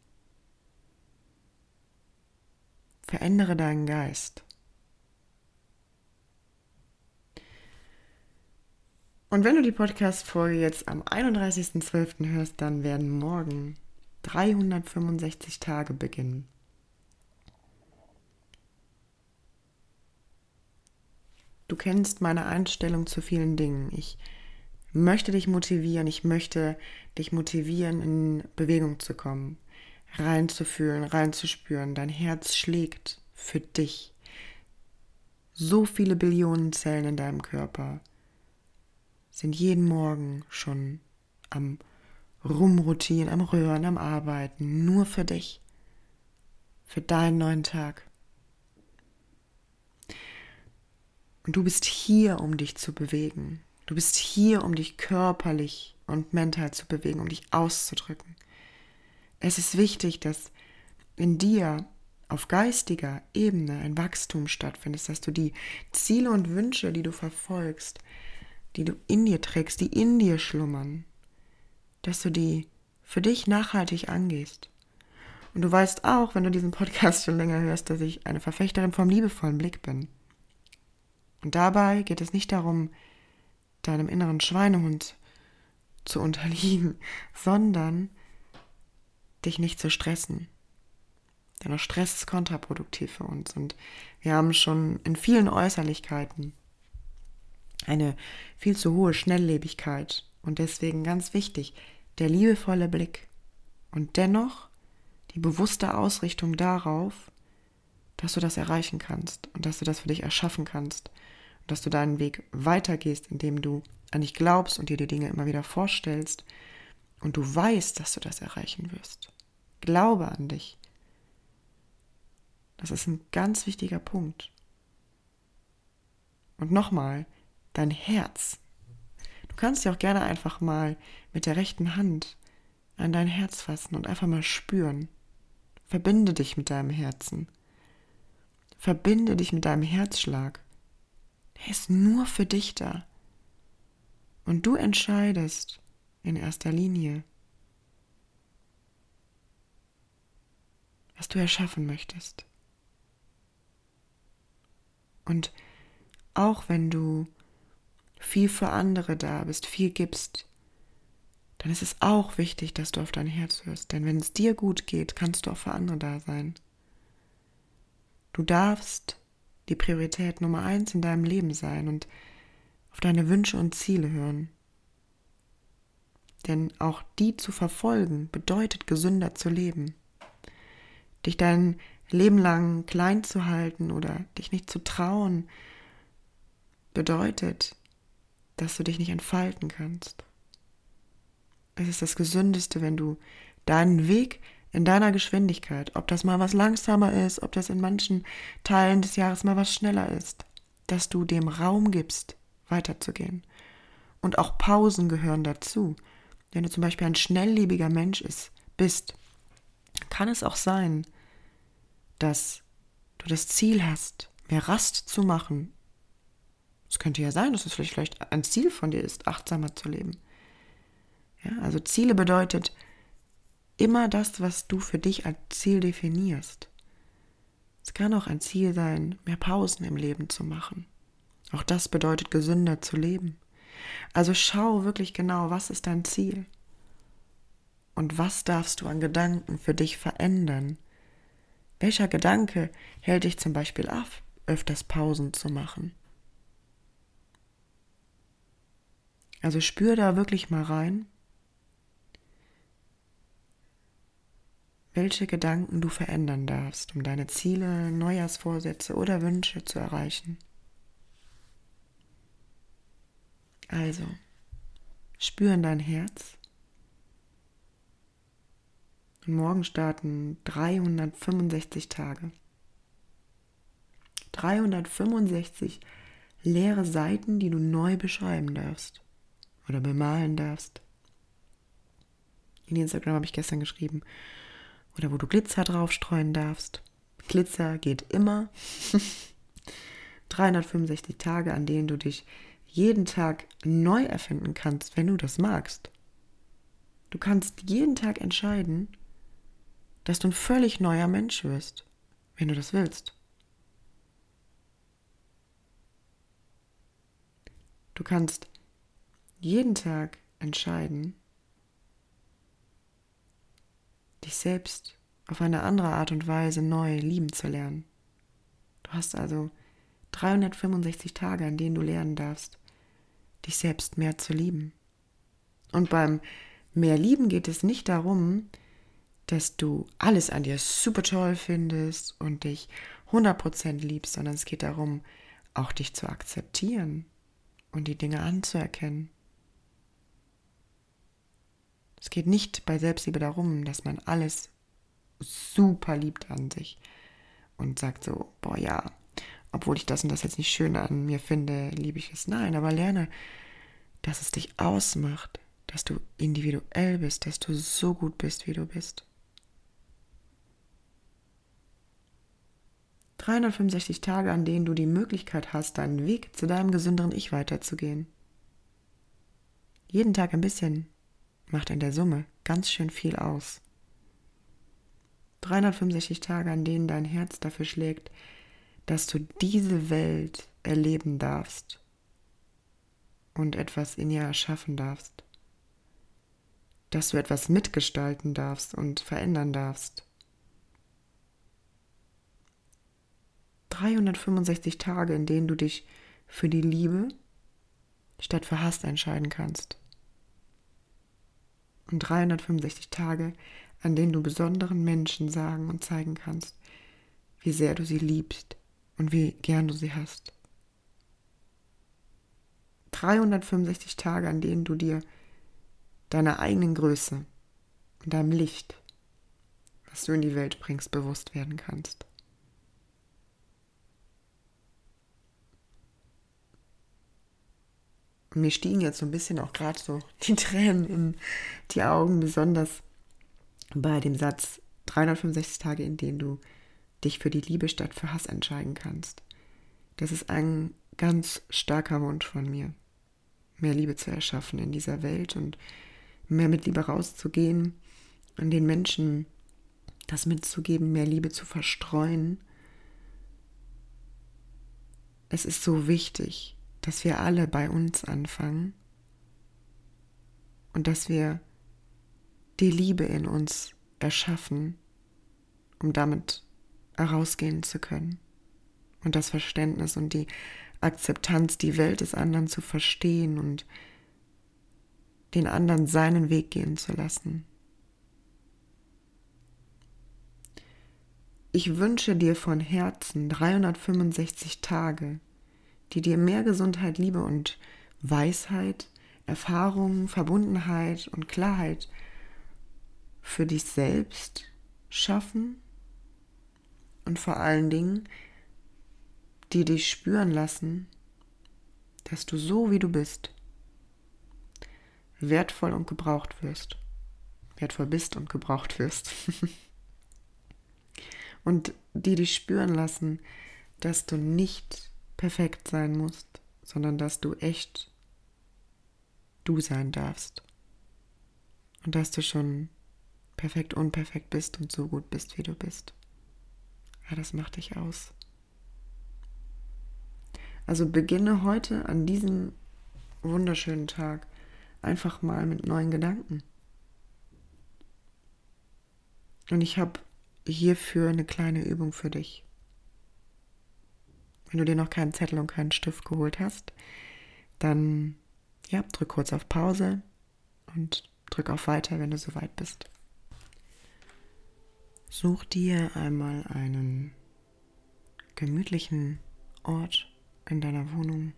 Verändere 3.02 3.56
deinen 3.56 3.86
Geist. 3.86 4.44
Und 9.30 9.42
wenn 9.42 9.56
du 9.56 9.62
die 9.62 9.72
Podcast-Folge 9.72 10.60
jetzt 10.60 10.86
am 10.86 11.02
31.12. 11.02 12.30
hörst, 12.30 12.60
dann 12.60 12.84
werden 12.84 13.10
morgen 13.10 13.76
365 14.22 15.58
Tage 15.58 15.92
beginnen. 15.92 16.46
Du 21.66 21.76
kennst 21.76 22.20
meine 22.20 22.46
Einstellung 22.46 23.06
zu 23.06 23.20
vielen 23.22 23.56
Dingen. 23.56 23.90
Ich 23.90 24.18
möchte 24.94 25.32
dich 25.32 25.46
motivieren, 25.46 26.06
ich 26.06 26.24
möchte 26.24 26.78
dich 27.18 27.32
motivieren, 27.32 28.00
in 28.00 28.44
Bewegung 28.56 29.00
zu 29.00 29.14
kommen, 29.14 29.58
reinzufühlen, 30.14 31.04
reinzuspüren. 31.04 31.94
Dein 31.94 32.08
Herz 32.08 32.54
schlägt 32.54 33.20
für 33.34 33.60
dich. 33.60 34.12
So 35.52 35.84
viele 35.84 36.16
Billionen 36.16 36.72
Zellen 36.72 37.04
in 37.04 37.16
deinem 37.16 37.42
Körper 37.42 38.00
sind 39.30 39.54
jeden 39.56 39.84
Morgen 39.84 40.44
schon 40.48 41.00
am 41.50 41.78
Rumrotieren, 42.44 43.28
am 43.28 43.40
Röhren, 43.40 43.84
am 43.84 43.98
Arbeiten, 43.98 44.84
nur 44.84 45.06
für 45.06 45.24
dich, 45.24 45.60
für 46.84 47.00
deinen 47.00 47.38
neuen 47.38 47.62
Tag. 47.62 48.06
Und 51.46 51.56
du 51.56 51.64
bist 51.64 51.84
hier, 51.84 52.40
um 52.40 52.56
dich 52.56 52.76
zu 52.76 52.92
bewegen. 52.92 53.63
Du 53.86 53.94
bist 53.94 54.16
hier, 54.16 54.64
um 54.64 54.74
dich 54.74 54.96
körperlich 54.96 55.94
und 56.06 56.32
mental 56.32 56.72
zu 56.72 56.86
bewegen, 56.86 57.20
um 57.20 57.28
dich 57.28 57.42
auszudrücken. 57.50 58.34
Es 59.40 59.58
ist 59.58 59.76
wichtig, 59.76 60.20
dass 60.20 60.50
in 61.16 61.38
dir 61.38 61.84
auf 62.28 62.48
geistiger 62.48 63.22
Ebene 63.34 63.78
ein 63.78 63.96
Wachstum 63.98 64.48
stattfindet, 64.48 65.08
dass 65.08 65.20
du 65.20 65.30
die 65.30 65.52
Ziele 65.92 66.30
und 66.30 66.50
Wünsche, 66.50 66.92
die 66.92 67.02
du 67.02 67.12
verfolgst, 67.12 67.98
die 68.76 68.84
du 68.84 68.94
in 69.06 69.26
dir 69.26 69.40
trägst, 69.40 69.80
die 69.80 69.86
in 69.86 70.18
dir 70.18 70.38
schlummern, 70.38 71.04
dass 72.02 72.22
du 72.22 72.30
die 72.30 72.66
für 73.02 73.20
dich 73.20 73.46
nachhaltig 73.46 74.08
angehst. 74.08 74.70
Und 75.54 75.62
du 75.62 75.70
weißt 75.70 76.04
auch, 76.04 76.34
wenn 76.34 76.42
du 76.42 76.50
diesen 76.50 76.72
Podcast 76.72 77.24
schon 77.24 77.36
länger 77.36 77.60
hörst, 77.60 77.88
dass 77.90 78.00
ich 78.00 78.26
eine 78.26 78.40
Verfechterin 78.40 78.92
vom 78.92 79.08
liebevollen 79.08 79.58
Blick 79.58 79.82
bin. 79.82 80.08
Und 81.44 81.54
dabei 81.54 82.02
geht 82.02 82.20
es 82.20 82.32
nicht 82.32 82.50
darum, 82.50 82.90
deinem 83.88 84.08
inneren 84.08 84.40
Schweinehund 84.40 85.16
zu 86.04 86.20
unterliegen, 86.20 86.96
sondern 87.34 88.10
dich 89.44 89.58
nicht 89.58 89.78
zu 89.78 89.90
stressen. 89.90 90.48
Denn 91.62 91.72
auch 91.72 91.78
Stress 91.78 92.16
ist 92.16 92.26
kontraproduktiv 92.26 93.12
für 93.12 93.24
uns. 93.24 93.52
Und 93.52 93.74
wir 94.20 94.34
haben 94.34 94.52
schon 94.52 95.00
in 95.04 95.16
vielen 95.16 95.48
Äußerlichkeiten 95.48 96.52
eine 97.86 98.16
viel 98.58 98.76
zu 98.76 98.94
hohe 98.94 99.14
Schnelllebigkeit. 99.14 100.24
Und 100.42 100.58
deswegen 100.58 101.04
ganz 101.04 101.32
wichtig, 101.32 101.74
der 102.18 102.28
liebevolle 102.28 102.88
Blick. 102.88 103.28
Und 103.92 104.16
dennoch 104.16 104.68
die 105.34 105.40
bewusste 105.40 105.96
Ausrichtung 105.96 106.56
darauf, 106.56 107.30
dass 108.16 108.34
du 108.34 108.40
das 108.40 108.56
erreichen 108.56 108.98
kannst 108.98 109.48
und 109.54 109.66
dass 109.66 109.78
du 109.78 109.84
das 109.84 110.00
für 110.00 110.08
dich 110.08 110.22
erschaffen 110.22 110.64
kannst 110.64 111.10
dass 111.66 111.82
du 111.82 111.90
deinen 111.90 112.18
Weg 112.18 112.42
weitergehst, 112.52 113.28
indem 113.28 113.62
du 113.62 113.82
an 114.10 114.20
dich 114.20 114.34
glaubst 114.34 114.78
und 114.78 114.88
dir 114.88 114.96
die 114.96 115.06
Dinge 115.06 115.28
immer 115.28 115.46
wieder 115.46 115.62
vorstellst 115.62 116.44
und 117.20 117.36
du 117.36 117.54
weißt, 117.54 117.98
dass 118.00 118.12
du 118.12 118.20
das 118.20 118.40
erreichen 118.40 118.92
wirst. 118.92 119.32
Glaube 119.80 120.28
an 120.28 120.48
dich. 120.48 120.78
Das 122.76 122.90
ist 122.90 123.06
ein 123.06 123.20
ganz 123.32 123.66
wichtiger 123.66 123.98
Punkt. 123.98 124.50
Und 126.58 126.70
nochmal, 126.70 127.26
dein 127.72 127.90
Herz. 127.90 128.58
Du 129.48 129.56
kannst 129.56 129.84
ja 129.84 129.92
auch 129.92 129.98
gerne 129.98 130.22
einfach 130.22 130.60
mal 130.60 130.96
mit 131.32 131.46
der 131.46 131.56
rechten 131.56 131.96
Hand 131.96 132.36
an 132.96 133.12
dein 133.12 133.26
Herz 133.26 133.62
fassen 133.62 133.96
und 133.96 134.06
einfach 134.06 134.26
mal 134.26 134.42
spüren. 134.42 135.08
Verbinde 135.86 136.34
dich 136.34 136.56
mit 136.56 136.70
deinem 136.70 136.90
Herzen. 136.90 137.48
Verbinde 138.78 139.36
dich 139.36 139.52
mit 139.52 139.64
deinem 139.64 139.82
Herzschlag. 139.82 140.60
Er 141.54 141.70
ist 141.70 141.90
nur 141.90 142.26
für 142.26 142.46
dich 142.46 142.74
da. 142.74 143.06
Und 144.44 144.66
du 144.66 144.74
entscheidest 144.74 145.80
in 146.22 146.36
erster 146.36 146.72
Linie, 146.72 147.24
was 151.16 151.28
du 151.28 151.38
erschaffen 151.38 151.86
möchtest. 151.86 152.44
Und 155.24 155.52
auch 156.34 156.68
wenn 156.68 156.90
du 156.90 157.26
viel 158.18 158.48
für 158.48 158.70
andere 158.70 159.16
da 159.16 159.44
bist, 159.44 159.66
viel 159.66 159.90
gibst, 159.90 160.46
dann 161.58 161.70
ist 161.70 161.82
es 161.82 161.96
auch 162.00 162.36
wichtig, 162.36 162.74
dass 162.74 162.92
du 162.92 163.00
auf 163.00 163.12
dein 163.12 163.26
Herz 163.26 163.64
hörst. 163.64 163.92
Denn 163.92 164.04
wenn 164.04 164.18
es 164.18 164.32
dir 164.32 164.54
gut 164.54 164.86
geht, 164.86 165.16
kannst 165.16 165.46
du 165.46 165.50
auch 165.50 165.56
für 165.56 165.72
andere 165.72 165.96
da 165.96 166.20
sein. 166.20 166.54
Du 168.32 168.42
darfst 168.42 169.16
die 169.68 169.76
Priorität 169.76 170.40
Nummer 170.40 170.62
eins 170.62 170.94
in 170.94 171.00
deinem 171.00 171.24
Leben 171.24 171.54
sein 171.54 171.88
und 171.88 172.06
auf 172.92 173.00
deine 173.00 173.28
Wünsche 173.28 173.56
und 173.58 173.74
Ziele 173.74 174.10
hören. 174.10 174.48
Denn 176.46 176.72
auch 176.78 177.02
die 177.18 177.36
zu 177.36 177.52
verfolgen 177.52 178.28
bedeutet 178.30 178.86
gesünder 178.86 179.34
zu 179.34 179.48
leben. 179.48 179.94
Dich 181.24 181.36
dein 181.36 181.80
Leben 182.10 182.38
lang 182.38 182.84
klein 182.86 183.24
zu 183.24 183.46
halten 183.46 183.90
oder 183.90 184.24
dich 184.36 184.52
nicht 184.52 184.68
zu 184.70 184.84
trauen, 184.84 185.48
bedeutet, 186.92 187.76
dass 188.56 188.76
du 188.76 188.84
dich 188.84 188.98
nicht 188.98 189.08
entfalten 189.08 189.68
kannst. 189.68 190.24
Es 191.76 191.88
ist 191.88 192.02
das 192.02 192.14
Gesündeste, 192.14 192.80
wenn 192.80 192.96
du 192.96 193.18
deinen 193.66 194.06
Weg 194.06 194.40
in 194.74 194.84
deiner 194.84 195.12
Geschwindigkeit, 195.12 195.94
ob 195.94 196.08
das 196.08 196.24
mal 196.24 196.40
was 196.40 196.52
langsamer 196.52 197.12
ist, 197.12 197.42
ob 197.42 197.52
das 197.52 197.70
in 197.70 197.80
manchen 197.80 198.24
Teilen 198.64 199.02
des 199.02 199.16
Jahres 199.16 199.44
mal 199.44 199.56
was 199.56 199.72
schneller 199.72 200.10
ist, 200.10 200.44
dass 200.86 201.08
du 201.08 201.24
dem 201.24 201.48
Raum 201.48 201.90
gibst, 201.90 202.36
weiterzugehen. 202.68 203.42
Und 204.20 204.38
auch 204.38 204.58
Pausen 204.58 205.08
gehören 205.08 205.44
dazu. 205.44 205.96
Wenn 206.52 206.64
du 206.64 206.70
zum 206.70 206.80
Beispiel 206.80 207.06
ein 207.06 207.14
schnelllebiger 207.14 207.88
Mensch 207.88 208.20
ist, 208.20 208.50
bist, 208.76 209.14
kann 210.10 210.28
es 210.28 210.42
auch 210.42 210.56
sein, 210.56 211.06
dass 212.18 212.62
du 213.18 213.28
das 213.28 213.46
Ziel 213.46 213.84
hast, 213.84 214.30
mehr 214.50 214.68
Rast 214.68 215.08
zu 215.08 215.22
machen. 215.22 215.72
Es 216.90 216.98
könnte 216.98 217.22
ja 217.22 217.30
sein, 217.30 217.52
dass 217.52 217.66
es 217.66 217.74
vielleicht 217.74 218.32
ein 218.32 218.44
Ziel 218.44 218.70
von 218.70 218.90
dir 218.90 219.02
ist, 219.02 219.26
achtsamer 219.28 219.74
zu 219.74 219.88
leben. 219.88 220.16
Ja, 221.44 221.52
also 221.62 221.78
Ziele 221.78 222.14
bedeutet, 222.14 222.72
immer 223.76 224.08
das, 224.08 224.40
was 224.40 224.66
du 224.66 224.78
für 224.80 224.98
dich 224.98 225.26
als 225.26 225.38
Ziel 225.50 225.80
definierst. 225.80 226.68
Es 227.84 227.92
kann 227.94 228.14
auch 228.14 228.26
ein 228.26 228.40
Ziel 228.40 228.72
sein, 228.72 229.18
mehr 229.24 229.36
Pausen 229.36 229.84
im 229.84 229.96
Leben 229.96 230.28
zu 230.28 230.44
machen. 230.44 230.86
Auch 231.52 231.62
das 231.62 231.88
bedeutet 231.88 232.30
gesünder 232.30 232.80
zu 232.80 232.96
leben. 232.96 233.36
Also 234.12 234.32
schau 234.34 234.84
wirklich 234.84 235.12
genau, 235.12 235.50
was 235.50 235.70
ist 235.70 235.86
dein 235.86 236.04
Ziel? 236.04 236.46
Und 237.94 238.18
was 238.18 238.44
darfst 238.44 238.80
du 238.80 238.86
an 238.86 239.00
Gedanken 239.00 239.58
für 239.58 239.74
dich 239.74 239.98
verändern? 239.98 240.78
Welcher 241.80 242.08
Gedanke 242.08 242.70
hält 243.00 243.24
dich 243.24 243.38
zum 243.38 243.52
Beispiel 243.52 243.88
ab, 243.88 244.08
öfters 244.46 244.84
Pausen 244.84 245.32
zu 245.32 245.48
machen? 245.48 245.92
Also 249.42 249.60
spür 249.60 249.94
da 249.94 250.16
wirklich 250.16 250.48
mal 250.48 250.62
rein 250.62 251.06
welche 254.94 255.26
Gedanken 255.26 255.80
du 255.80 255.88
verändern 255.88 256.46
darfst, 256.46 256.94
um 256.94 257.02
deine 257.02 257.26
Ziele, 257.26 257.90
Neujahrsvorsätze 257.90 258.94
oder 258.94 259.20
Wünsche 259.22 259.64
zu 259.64 259.80
erreichen. 259.80 260.38
Also, 263.68 264.06
spüren 265.18 265.62
dein 265.62 265.80
Herz. 265.80 266.38
Und 269.26 269.34
morgen 269.34 269.64
starten 269.64 270.36
365 270.44 271.88
Tage. 271.88 272.30
365 274.32 275.80
leere 276.42 276.84
Seiten, 276.84 277.40
die 277.40 277.50
du 277.50 277.58
neu 277.58 277.96
beschreiben 277.96 278.54
darfst 278.54 279.00
oder 279.68 279.80
bemalen 279.80 280.36
darfst. 280.36 280.82
In 282.66 282.76
Instagram 282.76 283.14
habe 283.14 283.24
ich 283.24 283.32
gestern 283.32 283.60
geschrieben, 283.60 284.02
oder 284.96 285.10
wo 285.12 285.16
du 285.16 285.26
Glitzer 285.26 285.64
draufstreuen 285.64 286.32
darfst. 286.32 286.82
Glitzer 287.28 287.78
geht 287.78 288.02
immer. 288.10 288.48
365 290.28 291.16
Tage, 291.16 291.54
an 291.54 291.66
denen 291.66 291.88
du 291.88 291.96
dich 291.96 292.24
jeden 292.66 293.04
Tag 293.04 293.46
neu 293.64 294.04
erfinden 294.04 294.54
kannst, 294.54 294.96
wenn 294.96 295.06
du 295.06 295.16
das 295.16 295.38
magst. 295.38 295.90
Du 297.10 297.18
kannst 297.18 297.62
jeden 297.70 297.94
Tag 297.94 298.20
entscheiden, 298.20 298.88
dass 300.02 300.18
du 300.18 300.28
ein 300.28 300.32
völlig 300.32 300.80
neuer 300.80 301.06
Mensch 301.06 301.44
wirst, 301.44 301.86
wenn 302.36 302.48
du 302.48 302.54
das 302.54 302.72
willst. 302.72 303.16
Du 307.94 308.02
kannst 308.02 308.48
jeden 309.38 309.76
Tag 309.76 310.18
entscheiden, 310.40 311.14
dich 314.24 314.36
selbst 314.36 314.96
auf 315.26 315.40
eine 315.40 315.62
andere 315.62 315.88
Art 315.88 316.12
und 316.12 316.26
Weise 316.26 316.62
neu 316.62 316.98
lieben 316.98 317.32
zu 317.32 317.48
lernen. 317.48 317.84
Du 318.82 318.92
hast 318.92 319.14
also 319.14 319.50
365 320.12 321.14
Tage, 321.14 321.46
an 321.46 321.56
denen 321.56 321.74
du 321.74 321.82
lernen 321.82 322.16
darfst, 322.16 322.58
dich 323.46 323.56
selbst 323.56 323.98
mehr 323.98 324.18
zu 324.18 324.32
lieben. 324.32 324.72
Und 325.72 325.90
beim 325.90 326.20
mehr 326.72 326.98
lieben 326.98 327.28
geht 327.28 327.48
es 327.48 327.62
nicht 327.62 327.88
darum, 327.88 328.48
dass 329.26 329.56
du 329.56 329.86
alles 329.98 330.30
an 330.30 330.42
dir 330.42 330.58
super 330.58 331.02
toll 331.02 331.34
findest 331.34 332.14
und 332.20 332.44
dich 332.44 332.68
100% 333.10 333.78
liebst, 333.78 334.14
sondern 334.14 334.34
es 334.34 334.44
geht 334.44 334.62
darum, 334.62 335.02
auch 335.54 335.72
dich 335.72 335.94
zu 335.94 336.08
akzeptieren 336.08 337.06
und 337.72 337.88
die 337.88 337.96
Dinge 337.96 338.20
anzuerkennen. 338.20 339.10
Es 342.04 342.10
geht 342.10 342.26
nicht 342.26 342.66
bei 342.66 342.78
Selbstliebe 342.78 343.18
darum, 343.18 343.64
dass 343.64 343.84
man 343.84 343.98
alles 344.00 344.50
super 345.20 345.96
liebt 345.96 346.30
an 346.30 346.50
sich 346.50 346.76
und 347.56 347.78
sagt 347.78 348.04
so, 348.04 348.30
boah 348.42 348.58
ja, 348.58 348.92
obwohl 349.52 349.78
ich 349.78 349.86
das 349.86 350.02
und 350.02 350.12
das 350.12 350.22
jetzt 350.22 350.36
nicht 350.36 350.50
schön 350.50 350.76
an 350.76 351.06
mir 351.06 351.18
finde, 351.18 351.70
liebe 351.70 351.98
ich 351.98 352.12
es. 352.12 352.28
Nein, 352.28 352.56
aber 352.56 352.72
lerne, 352.72 353.08
dass 354.02 354.20
es 354.20 354.32
dich 354.32 354.50
ausmacht, 354.58 355.40
dass 355.66 355.82
du 355.82 355.98
individuell 356.18 356.98
bist, 356.98 357.24
dass 357.24 357.40
du 357.40 357.54
so 357.54 357.94
gut 357.94 358.18
bist, 358.18 358.46
wie 358.46 358.52
du 358.52 358.66
bist. 358.66 359.06
365 363.16 364.02
Tage, 364.02 364.30
an 364.30 364.44
denen 364.44 364.66
du 364.66 364.74
die 364.74 364.84
Möglichkeit 364.84 365.54
hast, 365.54 365.78
deinen 365.78 366.04
Weg 366.04 366.36
zu 366.36 366.46
deinem 366.46 366.70
gesünderen 366.70 367.12
Ich 367.12 367.32
weiterzugehen. 367.32 368.06
Jeden 369.90 370.12
Tag 370.12 370.34
ein 370.34 370.42
bisschen 370.42 370.86
macht 371.54 371.70
in 371.70 371.78
der 371.78 371.92
Summe 371.92 372.24
ganz 372.42 372.68
schön 372.68 372.90
viel 372.90 373.14
aus. 373.14 373.60
365 375.42 376.18
Tage, 376.18 376.50
an 376.50 376.64
denen 376.64 376.88
dein 376.88 377.04
Herz 377.04 377.38
dafür 377.38 377.64
schlägt, 377.64 378.10
dass 378.86 379.06
du 379.06 379.20
diese 379.40 379.88
Welt 379.88 380.48
erleben 380.64 381.20
darfst 381.20 381.78
und 383.34 383.54
etwas 383.54 383.94
in 383.94 384.10
ihr 384.10 384.22
erschaffen 384.22 384.76
darfst. 384.76 385.22
Dass 386.90 387.10
du 387.10 387.18
etwas 387.18 387.48
mitgestalten 387.48 388.34
darfst 388.34 388.74
und 388.74 388.98
verändern 388.98 389.52
darfst. 389.52 390.04
365 393.68 394.78
Tage, 394.78 395.14
in 395.14 395.26
denen 395.26 395.46
du 395.46 395.54
dich 395.54 395.86
für 396.26 396.48
die 396.48 396.62
Liebe 396.62 397.08
statt 398.18 398.44
für 398.44 398.60
Hass 398.60 398.82
entscheiden 398.82 399.28
kannst. 399.28 399.78
Und 401.90 402.00
365 402.00 402.88
Tage, 402.90 403.34
an 403.82 403.96
denen 403.96 404.12
du 404.12 404.22
besonderen 404.22 404.84
Menschen 404.84 405.28
sagen 405.28 405.68
und 405.68 405.84
zeigen 405.84 406.14
kannst, 406.14 406.56
wie 407.40 407.52
sehr 407.52 407.74
du 407.74 407.84
sie 407.84 407.98
liebst 407.98 408.56
und 408.96 409.12
wie 409.12 409.32
gern 409.42 409.68
du 409.68 409.74
sie 409.74 409.92
hast. 409.92 410.32
365 412.92 413.96
Tage, 413.96 414.28
an 414.28 414.40
denen 414.40 414.64
du 414.64 414.76
dir 414.76 415.02
deiner 416.10 416.38
eigenen 416.38 416.74
Größe 416.74 417.24
und 418.04 418.14
deinem 418.14 418.32
Licht, 418.32 418.76
was 419.90 420.04
du 420.04 420.12
in 420.12 420.22
die 420.22 420.34
Welt 420.34 420.60
bringst, 420.60 420.90
bewusst 420.90 421.34
werden 421.34 421.56
kannst. 421.56 422.06
Mir 428.34 428.50
stiegen 428.50 428.80
jetzt 428.80 428.98
so 428.98 429.06
ein 429.06 429.10
bisschen 429.10 429.38
auch 429.38 429.52
gerade 429.52 429.78
so 429.78 430.00
die 430.22 430.34
Tränen 430.36 430.86
in 430.86 431.16
die 431.70 431.82
Augen, 431.82 432.20
besonders 432.20 432.82
bei 433.74 434.00
dem 434.00 434.16
Satz 434.16 434.60
365 434.86 435.58
Tage, 435.58 435.82
in 435.82 435.96
denen 435.96 436.18
du 436.18 436.40
dich 437.04 437.18
für 437.18 437.30
die 437.30 437.40
Liebe 437.40 437.68
statt 437.68 437.94
für 437.94 438.12
Hass 438.12 438.26
entscheiden 438.26 438.74
kannst. 438.74 439.22
Das 439.96 440.12
ist 440.12 440.30
ein 440.30 440.74
ganz 440.96 441.42
starker 441.50 442.00
Wunsch 442.00 442.26
von 442.26 442.48
mir, 442.50 442.72
mehr 443.58 443.74
Liebe 443.74 443.96
zu 443.96 444.10
erschaffen 444.10 444.58
in 444.58 444.72
dieser 444.72 445.02
Welt 445.02 445.36
und 445.36 445.58
mehr 446.28 446.48
mit 446.48 446.66
Liebe 446.66 446.80
rauszugehen, 446.80 447.74
an 448.36 448.50
den 448.50 448.66
Menschen 448.66 449.26
das 450.06 450.26
mitzugeben, 450.26 450.92
mehr 450.92 451.06
Liebe 451.06 451.30
zu 451.30 451.46
verstreuen. 451.46 452.38
Es 455.28 455.44
ist 455.44 455.62
so 455.62 455.86
wichtig, 455.86 456.56
dass 456.84 457.02
wir 457.02 457.18
alle 457.18 457.48
bei 457.48 457.70
uns 457.70 458.04
anfangen 458.04 458.74
und 460.74 460.86
dass 460.86 461.08
wir 461.08 461.40
die 462.60 462.70
Liebe 462.70 463.04
in 463.04 463.26
uns 463.26 463.70
erschaffen, 464.00 464.76
um 465.82 465.94
damit 465.94 466.44
herausgehen 466.94 467.62
zu 467.62 467.78
können. 467.78 468.18
Und 469.02 469.16
das 469.16 469.30
Verständnis 469.30 469.96
und 469.96 470.12
die 470.12 470.26
Akzeptanz, 470.82 471.56
die 471.56 471.78
Welt 471.78 472.02
des 472.02 472.12
anderen 472.12 472.48
zu 472.48 472.60
verstehen 472.60 473.38
und 473.38 473.64
den 475.34 475.46
anderen 475.46 475.86
seinen 475.86 476.28
Weg 476.28 476.50
gehen 476.50 476.76
zu 476.76 476.92
lassen. 476.92 477.46
Ich 481.50 481.78
wünsche 481.78 482.14
dir 482.14 482.36
von 482.36 482.60
Herzen 482.60 483.30
365 483.30 484.60
Tage, 484.60 485.18
die 485.94 486.02
dir 486.02 486.18
mehr 486.18 486.42
Gesundheit, 486.42 486.98
Liebe 486.98 487.22
und 487.22 487.58
Weisheit, 488.02 488.88
Erfahrung, 489.26 490.08
Verbundenheit 490.08 491.08
und 491.08 491.28
Klarheit 491.28 491.88
für 493.22 493.46
dich 493.46 493.64
selbst 493.64 494.44
schaffen 494.90 495.56
und 497.04 497.18
vor 497.18 497.38
allen 497.38 497.70
Dingen, 497.70 498.08
die 499.52 499.64
dich 499.64 499.88
spüren 499.88 500.30
lassen, 500.30 500.88
dass 502.04 502.26
du 502.26 502.36
so 502.36 502.70
wie 502.70 502.78
du 502.78 502.88
bist, 502.88 503.32
wertvoll 505.20 505.72
und 505.72 505.86
gebraucht 505.86 506.42
wirst. 506.42 506.76
Wertvoll 507.56 507.86
bist 507.86 508.16
und 508.16 508.28
gebraucht 508.28 508.78
wirst. 508.78 509.10
und 511.44 511.72
die 511.94 512.16
dich 512.16 512.34
spüren 512.34 512.74
lassen, 512.74 513.20
dass 513.80 514.06
du 514.06 514.16
nicht 514.16 514.90
perfekt 515.16 515.68
sein 515.68 515.96
musst, 515.96 516.40
sondern 516.62 516.98
dass 516.98 517.20
du 517.20 517.34
echt 517.34 517.90
du 519.44 519.60
sein 519.60 519.92
darfst. 519.92 520.42
Und 521.84 521.94
dass 521.94 522.10
du 522.10 522.22
schon 522.22 522.68
perfekt 523.36 523.74
unperfekt 523.74 524.30
bist 524.30 524.60
und 524.60 524.72
so 524.72 524.88
gut 524.88 525.10
bist, 525.10 525.36
wie 525.36 525.42
du 525.42 525.54
bist. 525.54 525.92
Ja, 527.08 527.16
das 527.16 527.32
macht 527.32 527.56
dich 527.56 527.76
aus. 527.76 528.12
Also 530.66 530.88
beginne 530.88 531.42
heute 531.42 531.86
an 531.88 532.06
diesem 532.06 532.52
wunderschönen 533.22 533.86
Tag 533.86 534.26
einfach 534.80 535.22
mal 535.22 535.46
mit 535.46 535.66
neuen 535.66 535.90
Gedanken. 535.90 536.42
Und 539.50 539.60
ich 539.60 539.76
habe 539.78 540.00
hierfür 540.46 541.10
eine 541.10 541.24
kleine 541.24 541.64
Übung 541.64 541.92
für 541.92 542.10
dich. 542.10 542.43
Wenn 544.54 544.58
du 544.58 544.66
dir 544.66 544.76
noch 544.76 544.88
keinen 544.88 545.12
Zettel 545.12 545.40
und 545.40 545.48
keinen 545.48 545.72
Stift 545.72 546.04
geholt 546.04 546.38
hast, 546.38 546.72
dann 547.58 548.14
ja, 548.68 548.84
drück 548.92 549.08
kurz 549.08 549.32
auf 549.32 549.48
Pause 549.48 550.00
und 550.76 551.10
drück 551.28 551.50
auf 551.50 551.66
Weiter, 551.66 551.98
wenn 551.98 552.12
du 552.12 552.18
soweit 552.18 552.54
bist. 552.54 552.88
Such 555.10 555.42
dir 555.42 555.90
einmal 555.96 556.44
einen 556.46 557.10
gemütlichen 558.36 559.18
Ort 559.64 560.08
in 560.48 560.60
deiner 560.60 560.92
Wohnung 560.92 561.32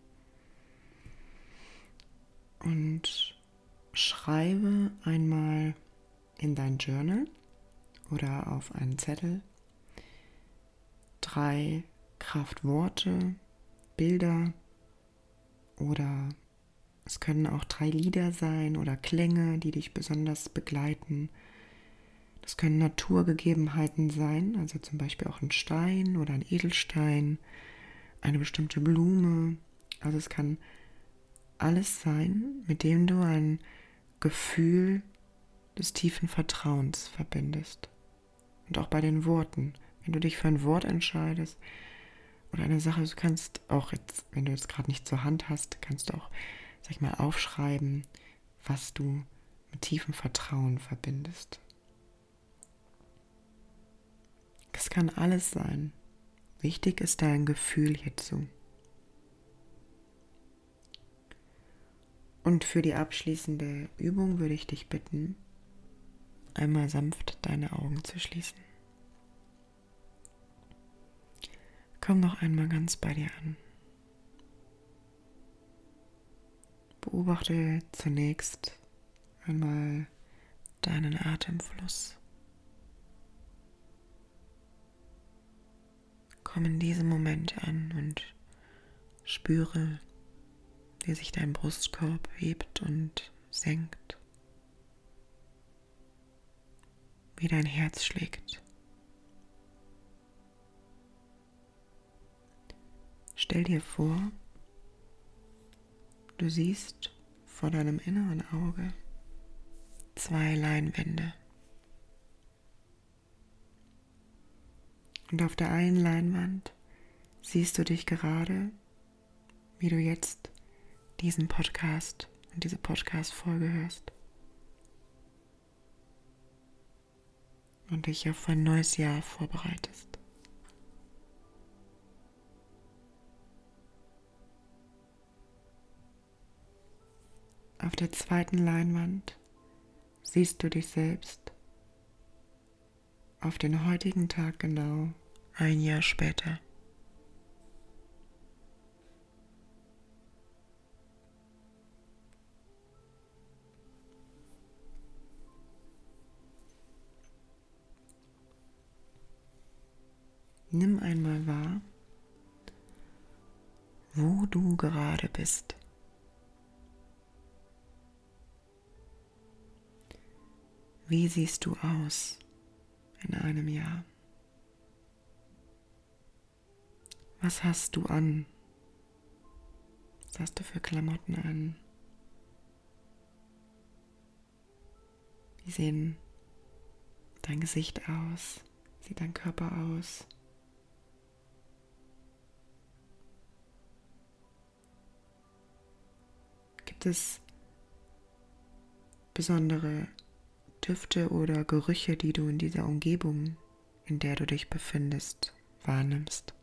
und 2.58 3.34
schreibe 3.94 4.90
einmal 5.04 5.74
in 6.36 6.54
dein 6.54 6.76
Journal 6.76 7.24
oder 8.10 8.52
auf 8.52 8.74
einen 8.74 8.98
Zettel 8.98 9.40
drei 11.22 11.82
Kraftworte, 12.18 13.34
Bilder 13.96 14.52
oder 15.78 16.28
es 17.04 17.20
können 17.20 17.46
auch 17.46 17.64
drei 17.64 17.88
Lieder 17.88 18.32
sein 18.32 18.76
oder 18.76 18.96
Klänge, 18.96 19.58
die 19.58 19.70
dich 19.70 19.94
besonders 19.94 20.48
begleiten 20.48 21.30
das 22.46 22.56
können 22.56 22.78
Naturgegebenheiten 22.78 24.08
sein, 24.08 24.54
also 24.60 24.78
zum 24.78 24.98
Beispiel 24.98 25.26
auch 25.26 25.42
ein 25.42 25.50
Stein 25.50 26.16
oder 26.16 26.32
ein 26.32 26.44
Edelstein, 26.48 27.38
eine 28.20 28.38
bestimmte 28.38 28.80
Blume. 28.80 29.56
Also 29.98 30.16
es 30.16 30.28
kann 30.28 30.56
alles 31.58 32.02
sein, 32.02 32.62
mit 32.68 32.84
dem 32.84 33.08
du 33.08 33.20
ein 33.20 33.58
Gefühl 34.20 35.02
des 35.76 35.92
tiefen 35.92 36.28
Vertrauens 36.28 37.08
verbindest. 37.08 37.88
Und 38.68 38.78
auch 38.78 38.86
bei 38.86 39.00
den 39.00 39.24
Worten. 39.24 39.72
Wenn 40.04 40.12
du 40.12 40.20
dich 40.20 40.36
für 40.36 40.46
ein 40.46 40.62
Wort 40.62 40.84
entscheidest 40.84 41.58
oder 42.52 42.64
eine 42.64 42.80
Sache, 42.80 43.02
du 43.02 43.14
kannst 43.14 43.60
auch 43.68 43.92
jetzt, 43.92 44.26
wenn 44.32 44.44
du 44.44 44.52
jetzt 44.52 44.68
gerade 44.68 44.90
nicht 44.90 45.06
zur 45.06 45.24
Hand 45.24 45.48
hast, 45.48 45.82
kannst 45.82 46.10
du 46.10 46.14
auch, 46.14 46.30
sag 46.82 46.92
ich 46.92 47.00
mal, 47.00 47.14
aufschreiben, 47.14 48.04
was 48.64 48.94
du 48.94 49.24
mit 49.72 49.82
tiefem 49.82 50.14
Vertrauen 50.14 50.78
verbindest. 50.78 51.60
Es 54.72 54.90
kann 54.90 55.08
alles 55.10 55.50
sein. 55.50 55.92
Wichtig 56.60 57.00
ist 57.00 57.22
dein 57.22 57.46
Gefühl 57.46 57.96
hierzu. 57.96 58.46
Und 62.44 62.62
für 62.62 62.82
die 62.82 62.94
abschließende 62.94 63.88
Übung 63.96 64.38
würde 64.38 64.54
ich 64.54 64.66
dich 64.66 64.88
bitten, 64.88 65.34
einmal 66.54 66.88
sanft 66.88 67.38
deine 67.42 67.72
Augen 67.72 68.04
zu 68.04 68.20
schließen. 68.20 68.65
Komm 72.06 72.20
noch 72.20 72.40
einmal 72.40 72.68
ganz 72.68 72.96
bei 72.96 73.12
dir 73.14 73.28
an. 73.40 73.56
Beobachte 77.00 77.80
zunächst 77.90 78.78
einmal 79.44 80.06
deinen 80.82 81.18
Atemfluss. 81.18 82.16
Komm 86.44 86.66
in 86.66 86.78
diesem 86.78 87.08
Moment 87.08 87.58
an 87.66 87.92
und 87.98 88.22
spüre, 89.24 90.00
wie 91.02 91.14
sich 91.16 91.32
dein 91.32 91.52
Brustkorb 91.52 92.28
hebt 92.36 92.82
und 92.82 93.32
senkt, 93.50 94.16
wie 97.36 97.48
dein 97.48 97.66
Herz 97.66 98.04
schlägt. 98.04 98.62
Stell 103.38 103.64
dir 103.64 103.82
vor, 103.82 104.32
du 106.38 106.48
siehst 106.48 107.12
vor 107.44 107.70
deinem 107.70 107.98
inneren 107.98 108.42
Auge 108.50 108.94
zwei 110.14 110.54
Leinwände. 110.54 111.34
Und 115.30 115.42
auf 115.42 115.54
der 115.54 115.70
einen 115.70 115.98
Leinwand 115.98 116.72
siehst 117.42 117.76
du 117.76 117.84
dich 117.84 118.06
gerade, 118.06 118.70
wie 119.78 119.90
du 119.90 119.96
jetzt 119.96 120.50
diesen 121.20 121.46
Podcast 121.46 122.30
und 122.54 122.64
diese 122.64 122.78
Podcast-Folge 122.78 123.70
hörst. 123.70 124.12
Und 127.90 128.06
dich 128.06 128.30
auf 128.30 128.48
ein 128.48 128.62
neues 128.62 128.96
Jahr 128.96 129.20
vorbereitest. 129.20 130.15
Auf 137.86 137.94
der 137.94 138.10
zweiten 138.10 138.58
Leinwand 138.58 139.38
siehst 140.24 140.60
du 140.60 140.68
dich 140.68 140.88
selbst 140.88 141.52
auf 143.40 143.58
den 143.58 143.86
heutigen 143.86 144.28
Tag 144.28 144.58
genau 144.58 145.10
ein 145.54 145.80
Jahr 145.80 146.02
später. 146.02 146.58
Nimm 160.72 160.98
einmal 160.98 161.46
wahr, 161.46 161.80
wo 164.14 164.44
du 164.46 164.76
gerade 164.76 165.28
bist. 165.28 165.76
Wie 171.08 171.28
siehst 171.28 171.64
du 171.64 171.76
aus 171.82 172.36
in 173.22 173.34
einem 173.34 173.68
Jahr? 173.68 174.04
Was 177.40 177.62
hast 177.62 177.94
du 177.94 178.06
an? 178.06 178.44
Was 180.24 180.40
hast 180.40 180.58
du 180.58 180.64
für 180.64 180.80
Klamotten 180.80 181.36
an? 181.36 181.76
Wie 185.64 185.70
sehen 185.70 186.16
dein 187.42 187.60
Gesicht 187.60 188.08
aus? 188.08 188.60
Sieht 189.00 189.20
dein 189.20 189.32
Körper 189.32 189.70
aus? 189.78 190.26
Gibt 196.84 197.06
es 197.06 197.40
besondere 199.34 200.08
Düfte 200.86 201.30
oder 201.30 201.64
Gerüche, 201.64 202.16
die 202.16 202.32
du 202.32 202.46
in 202.48 202.58
dieser 202.58 202.86
Umgebung, 202.86 203.56
in 204.04 204.20
der 204.20 204.36
du 204.36 204.46
dich 204.46 204.70
befindest, 204.70 205.52
wahrnimmst. 205.84 206.54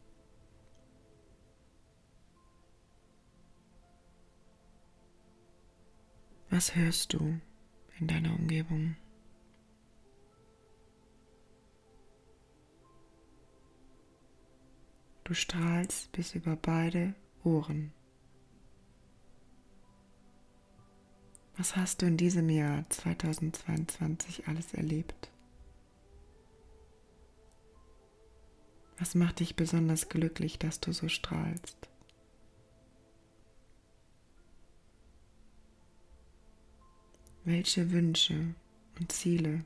Was 6.49 6.75
hörst 6.75 7.13
du 7.13 7.39
in 7.99 8.07
deiner 8.07 8.33
Umgebung? 8.33 8.95
Du 15.25 15.33
strahlst 15.33 16.11
bis 16.11 16.35
über 16.35 16.55
beide 16.55 17.15
Ohren. 17.43 17.91
Was 21.55 21.75
hast 21.75 22.01
du 22.01 22.07
in 22.07 22.17
diesem 22.17 22.49
Jahr 22.49 22.83
2022 22.89 24.47
alles 24.47 24.73
erlebt? 24.73 25.29
Was 28.97 29.13
macht 29.13 29.39
dich 29.39 29.55
besonders 29.55 30.09
glücklich, 30.09 30.57
dass 30.57 30.79
du 30.79 30.93
so 30.93 31.09
strahlst? 31.09 31.77
Welche 37.43 37.91
Wünsche 37.91 38.55
und 38.99 39.11
Ziele 39.11 39.63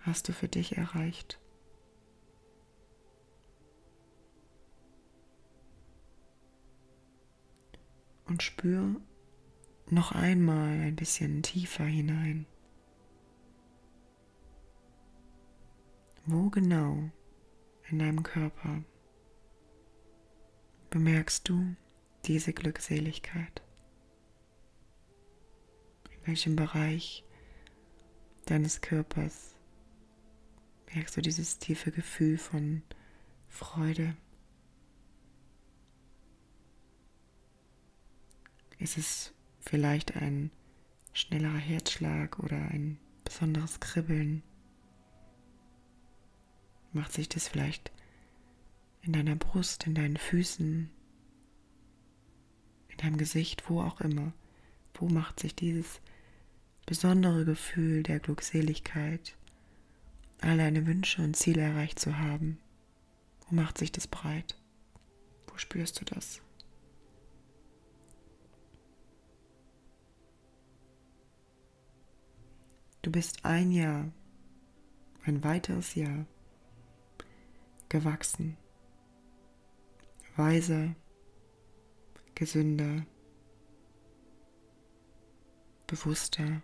hast 0.00 0.28
du 0.28 0.32
für 0.32 0.48
dich 0.48 0.76
erreicht? 0.76 1.38
Und 8.24 8.42
spür 8.42 8.96
noch 9.92 10.12
einmal 10.12 10.80
ein 10.80 10.96
bisschen 10.96 11.42
tiefer 11.42 11.84
hinein. 11.84 12.46
Wo 16.26 16.50
genau 16.50 17.10
in 17.88 17.98
deinem 17.98 18.22
Körper 18.22 18.82
bemerkst 20.90 21.48
du 21.48 21.74
diese 22.26 22.52
Glückseligkeit? 22.52 23.62
In 26.10 26.26
welchem 26.26 26.56
Bereich 26.56 27.24
deines 28.44 28.82
Körpers 28.82 29.54
merkst 30.94 31.16
du 31.16 31.22
dieses 31.22 31.58
tiefe 31.58 31.90
Gefühl 31.92 32.36
von 32.36 32.82
Freude? 33.48 34.16
Ist 38.78 38.98
es 38.98 39.32
vielleicht 39.68 40.16
ein 40.16 40.50
schnellerer 41.12 41.58
Herzschlag 41.58 42.38
oder 42.38 42.56
ein 42.56 42.98
besonderes 43.24 43.80
Kribbeln? 43.80 44.42
Macht 46.92 47.12
sich 47.12 47.28
das 47.28 47.48
vielleicht 47.48 47.92
in 49.02 49.12
deiner 49.12 49.36
Brust, 49.36 49.86
in 49.86 49.94
deinen 49.94 50.16
Füßen, 50.16 50.90
in 52.88 52.96
deinem 52.96 53.18
Gesicht, 53.18 53.68
wo 53.68 53.82
auch 53.82 54.00
immer? 54.00 54.32
Wo 54.94 55.06
macht 55.06 55.38
sich 55.38 55.54
dieses 55.54 56.00
besondere 56.86 57.44
Gefühl 57.44 58.02
der 58.02 58.20
Glückseligkeit, 58.20 59.36
all 60.40 60.56
deine 60.56 60.86
Wünsche 60.86 61.22
und 61.22 61.36
Ziele 61.36 61.60
erreicht 61.60 61.98
zu 61.98 62.18
haben? 62.18 62.58
Wo 63.46 63.54
macht 63.54 63.76
sich 63.76 63.92
das 63.92 64.06
breit? 64.06 64.56
Wo 65.46 65.58
spürst 65.58 66.00
du 66.00 66.06
das? 66.06 66.40
Du 73.08 73.12
bist 73.12 73.42
ein 73.46 73.72
Jahr, 73.72 74.12
ein 75.24 75.42
weiteres 75.42 75.94
Jahr 75.94 76.26
gewachsen, 77.88 78.58
weiser, 80.36 80.94
gesünder, 82.34 83.06
bewusster 85.86 86.60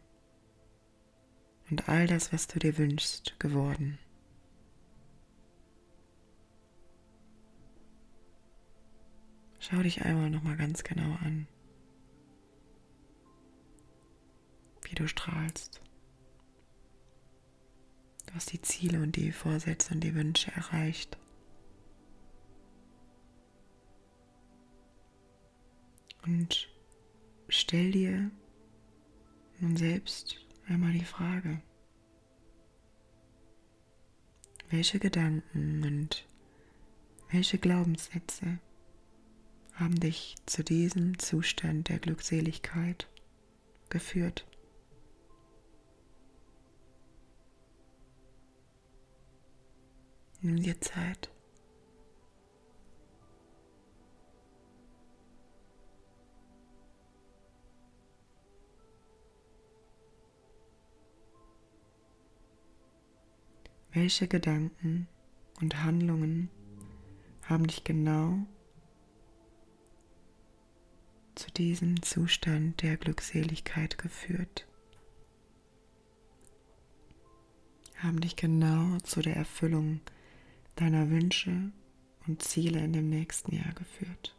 und 1.70 1.88
all 1.88 2.06
das, 2.06 2.30
was 2.30 2.46
du 2.46 2.58
dir 2.58 2.76
wünschst, 2.76 3.40
geworden. 3.40 3.98
Schau 9.60 9.82
dich 9.82 10.04
einmal 10.04 10.28
noch 10.28 10.42
mal 10.42 10.58
ganz 10.58 10.84
genau 10.84 11.16
an, 11.22 11.46
wie 14.82 14.94
du 14.94 15.08
strahlst. 15.08 15.80
Hast 18.34 18.52
die 18.52 18.60
Ziele 18.60 19.00
und 19.00 19.16
die 19.16 19.32
Vorsätze 19.32 19.94
und 19.94 20.00
die 20.00 20.14
Wünsche 20.14 20.50
erreicht. 20.52 21.16
Und 26.26 26.68
stell 27.48 27.92
dir 27.92 28.30
nun 29.60 29.76
selbst 29.76 30.36
einmal 30.66 30.92
die 30.92 31.04
Frage, 31.04 31.62
welche 34.70 34.98
Gedanken 34.98 35.84
und 35.84 36.26
Welche 37.34 37.58
Glaubenssätze 37.58 38.60
haben 39.72 39.98
dich 39.98 40.36
zu 40.46 40.62
diesem 40.62 41.18
Zustand 41.18 41.88
der 41.88 41.98
Glückseligkeit 41.98 43.08
geführt? 43.88 44.46
Nimm 50.44 50.60
dir 50.60 50.78
Zeit. 50.78 51.30
Welche 63.92 64.28
Gedanken 64.28 65.08
und 65.62 65.82
Handlungen 65.82 66.50
haben 67.44 67.66
dich 67.66 67.82
genau 67.82 68.36
zu 71.36 71.50
diesem 71.52 72.02
Zustand 72.02 72.82
der 72.82 72.98
Glückseligkeit 72.98 73.96
geführt? 73.96 74.68
Haben 77.96 78.20
dich 78.20 78.36
genau 78.36 78.98
zu 79.04 79.22
der 79.22 79.36
Erfüllung 79.36 80.02
deiner 80.76 81.10
Wünsche 81.10 81.72
und 82.26 82.42
Ziele 82.42 82.80
in 82.80 82.92
dem 82.92 83.08
nächsten 83.08 83.54
Jahr 83.54 83.72
geführt? 83.74 84.36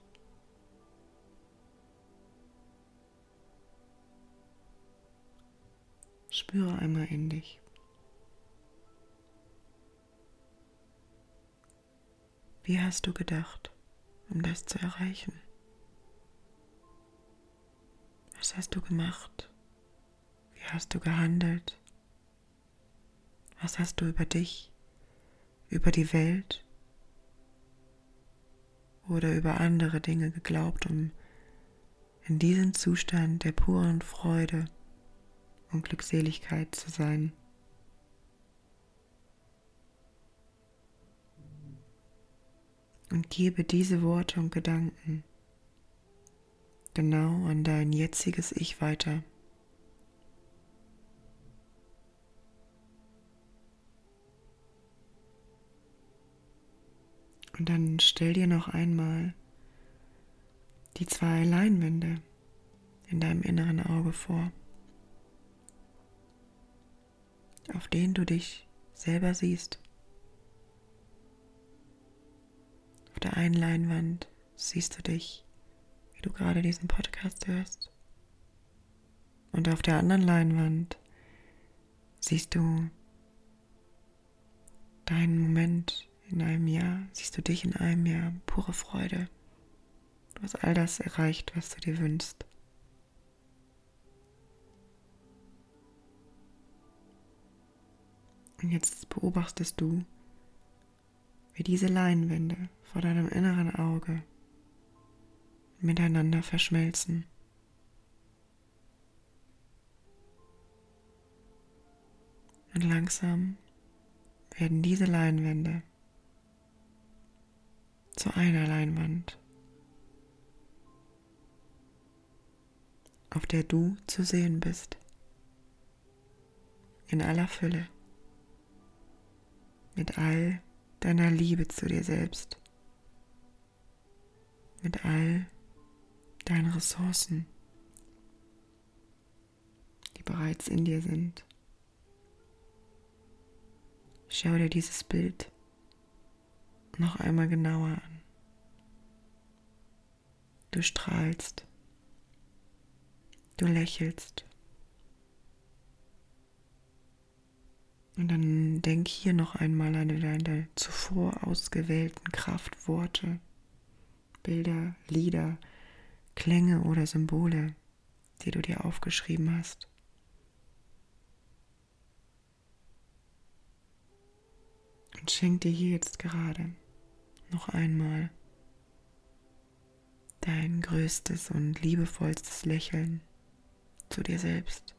Spüre 6.30 6.78
einmal 6.80 7.06
in 7.06 7.30
dich. 7.30 7.62
Wie 12.64 12.82
hast 12.82 13.06
du 13.06 13.14
gedacht, 13.14 13.72
um 14.30 14.42
das 14.42 14.66
zu 14.66 14.80
erreichen? 14.80 15.34
Was 18.38 18.58
hast 18.58 18.76
du 18.76 18.82
gemacht? 18.82 19.50
Wie 20.56 20.64
hast 20.66 20.94
du 20.94 21.00
gehandelt? 21.00 21.80
Was 23.62 23.80
hast 23.80 24.02
du 24.02 24.06
über 24.06 24.26
dich, 24.26 24.72
über 25.70 25.92
die 25.92 26.12
Welt 26.14 26.66
oder 29.08 29.36
über 29.36 29.60
andere 29.60 30.02
Dinge 30.02 30.32
geglaubt, 30.32 30.86
um 30.88 31.12
in 32.28 32.40
diesem 32.40 32.74
Zustand 32.74 33.44
der 33.44 33.52
puren 33.52 34.02
Freude 34.02 34.66
und 35.72 35.84
Glückseligkeit 35.84 36.74
zu 36.74 36.90
sein? 36.90 37.34
und 43.16 43.30
gebe 43.30 43.64
diese 43.64 44.02
Worte 44.02 44.40
und 44.40 44.52
Gedanken 44.52 45.24
genau 46.94 47.46
an 47.46 47.64
dein 47.64 47.92
jetziges 47.94 48.52
Ich 48.52 48.82
weiter. 48.82 49.24
Und 57.58 57.70
dann 57.70 58.00
stell 58.00 58.34
dir 58.34 58.48
noch 58.48 58.68
einmal 58.68 59.34
die 60.98 61.06
zwei 61.06 61.44
Leinwände 61.44 62.22
in 63.08 63.20
deinem 63.20 63.42
inneren 63.44 63.80
Auge 63.86 64.12
vor, 64.12 64.52
auf 67.74 67.88
denen 67.88 68.14
du 68.14 68.26
dich 68.26 68.68
selber 68.94 69.34
siehst. 69.34 69.80
Auf 73.12 73.20
der 73.20 73.38
einen 73.38 73.56
Leinwand 73.56 74.28
siehst 74.56 74.98
du 74.98 75.02
dich, 75.02 75.46
wie 76.14 76.22
du 76.22 76.32
gerade 76.32 76.62
diesen 76.62 76.88
Podcast 76.88 77.48
hörst. 77.48 77.92
Und 79.54 79.70
auf 79.70 79.82
der 79.82 79.98
anderen 80.00 80.22
Leinwand 80.22 80.98
siehst 82.20 82.56
du 82.56 82.90
deinen 85.06 85.40
Moment 85.40 86.10
in 86.30 86.42
einem 86.42 86.68
Jahr, 86.68 87.00
siehst 87.12 87.38
du 87.38 87.42
dich 87.42 87.66
in 87.66 87.76
einem 87.76 88.06
Jahr, 88.06 88.34
pure 88.46 88.74
Freude. 88.74 89.30
Du 90.36 90.44
hast 90.44 90.64
all 90.64 90.74
das 90.74 91.00
erreicht, 91.00 91.56
was 91.56 91.70
du 91.70 91.80
dir 91.82 91.98
wünschst. 91.98 92.46
Und 98.62 98.72
jetzt 98.72 99.10
beobachtest 99.10 99.80
du, 99.80 100.04
wie 101.54 101.64
diese 101.64 101.88
Leinwände 101.88 102.58
vor 102.84 103.02
deinem 103.02 103.30
inneren 103.30 103.76
Auge 103.76 104.24
miteinander 105.80 106.42
verschmelzen. 106.42 107.26
Und 112.74 112.84
langsam 112.84 113.58
werden 114.58 114.82
diese 114.82 115.06
Leinwände 115.06 115.84
zu 118.16 118.34
einer 118.36 118.68
Leinwand, 118.68 119.38
auf 123.30 123.46
der 123.46 123.64
du 123.64 123.98
zu 124.08 124.24
sehen 124.24 124.60
bist, 124.60 124.98
in 127.08 127.22
aller 127.22 127.48
Fülle, 127.48 127.88
mit 129.96 130.18
all 130.18 130.62
deiner 131.02 131.30
Liebe 131.30 131.68
zu 131.68 131.88
dir 131.88 132.04
selbst, 132.04 132.60
mit 134.82 135.04
all 135.04 135.46
deinen 136.46 136.72
Ressourcen, 136.72 137.46
die 140.18 140.24
bereits 140.24 140.68
in 140.68 140.86
dir 140.86 141.02
sind. 141.02 141.46
Schau 144.30 144.58
dir 144.58 144.70
dieses 144.70 145.04
Bild 145.04 145.52
noch 147.00 147.18
einmal 147.18 147.48
genauer 147.48 147.90
an. 147.90 148.22
Du 150.72 150.82
strahlst, 150.82 151.66
du 153.58 153.66
lächelst. 153.66 154.46
Und 158.18 158.30
dann 158.30 158.82
denk 158.82 159.08
hier 159.08 159.34
noch 159.34 159.56
einmal 159.56 159.96
an 159.96 160.08
deine 160.08 160.68
zuvor 160.76 161.46
ausgewählten 161.46 162.32
Kraftworte, 162.32 163.40
Bilder, 164.44 164.96
Lieder, 165.08 165.58
Klänge 166.36 166.82
oder 166.82 167.08
Symbole, 167.08 167.76
die 168.42 168.52
du 168.52 168.62
dir 168.62 168.86
aufgeschrieben 168.86 169.58
hast. 169.58 169.88
Und 175.20 175.32
schenk 175.32 175.62
dir 175.62 175.72
hier 175.72 175.92
jetzt 175.92 176.20
gerade 176.20 176.74
noch 177.52 177.70
einmal 177.70 178.30
dein 180.42 180.82
größtes 180.82 181.52
und 181.52 181.82
liebevollstes 181.82 182.66
Lächeln 182.66 183.22
zu 184.10 184.22
dir 184.22 184.40
selbst. 184.40 184.96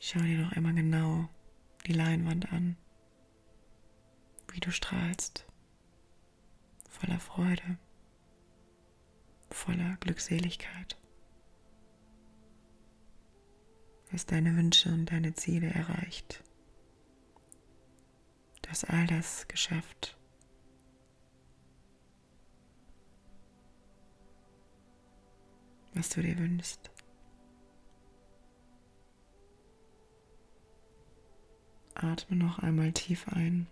Schau 0.00 0.20
dir 0.20 0.38
noch 0.38 0.52
einmal 0.52 0.72
genau 0.72 1.28
die 1.86 1.92
Leinwand 1.92 2.50
an, 2.50 2.78
wie 4.50 4.60
du 4.60 4.70
strahlst, 4.70 5.44
voller 6.88 7.20
Freude, 7.20 7.78
voller 9.50 9.96
Glückseligkeit. 10.00 10.96
Hast 14.12 14.32
deine 14.32 14.56
Wünsche 14.56 14.88
und 14.88 15.06
deine 15.06 15.34
Ziele 15.34 15.68
erreicht. 15.68 16.42
Du 18.62 18.70
hast 18.70 18.84
all 18.88 19.06
das 19.06 19.46
geschafft. 19.48 20.18
was 25.98 26.10
du 26.10 26.22
dir 26.22 26.38
wünschst. 26.38 26.90
Atme 31.94 32.36
noch 32.36 32.60
einmal 32.60 32.92
tief 32.92 33.26
ein. 33.28 33.66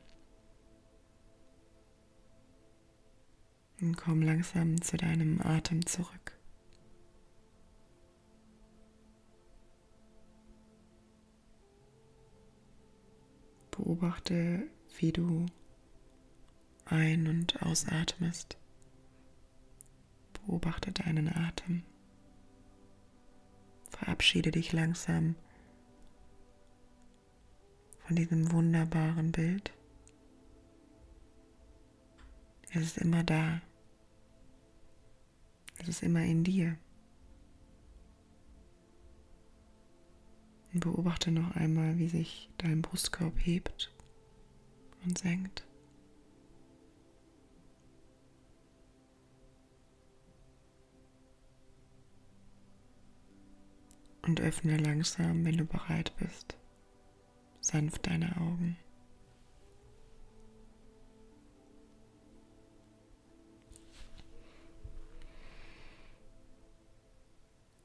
Und 3.80 3.96
komm 3.96 4.22
langsam 4.22 4.80
zu 4.82 4.96
deinem 4.96 5.40
Atem 5.40 5.86
zurück. 5.86 6.35
Beobachte, 13.76 14.68
wie 14.98 15.12
du 15.12 15.46
ein- 16.86 17.26
und 17.28 17.62
ausatmest. 17.62 18.56
Beobachte 20.32 20.92
deinen 20.92 21.28
Atem. 21.28 21.82
Verabschiede 23.90 24.50
dich 24.50 24.72
langsam 24.72 25.34
von 28.06 28.16
diesem 28.16 28.50
wunderbaren 28.52 29.32
Bild. 29.32 29.72
Es 32.70 32.82
ist 32.82 32.98
immer 32.98 33.24
da. 33.24 33.60
Es 35.78 35.88
ist 35.88 36.02
immer 36.02 36.22
in 36.22 36.44
dir. 36.44 36.78
Beobachte 40.80 41.30
noch 41.30 41.54
einmal, 41.56 41.98
wie 41.98 42.08
sich 42.08 42.50
dein 42.58 42.82
Brustkorb 42.82 43.38
hebt 43.38 43.92
und 45.04 45.18
senkt. 45.18 45.64
Und 54.22 54.40
öffne 54.40 54.76
langsam, 54.76 55.44
wenn 55.44 55.56
du 55.56 55.64
bereit 55.64 56.12
bist, 56.18 56.56
sanft 57.60 58.08
deine 58.08 58.36
Augen. 58.36 58.76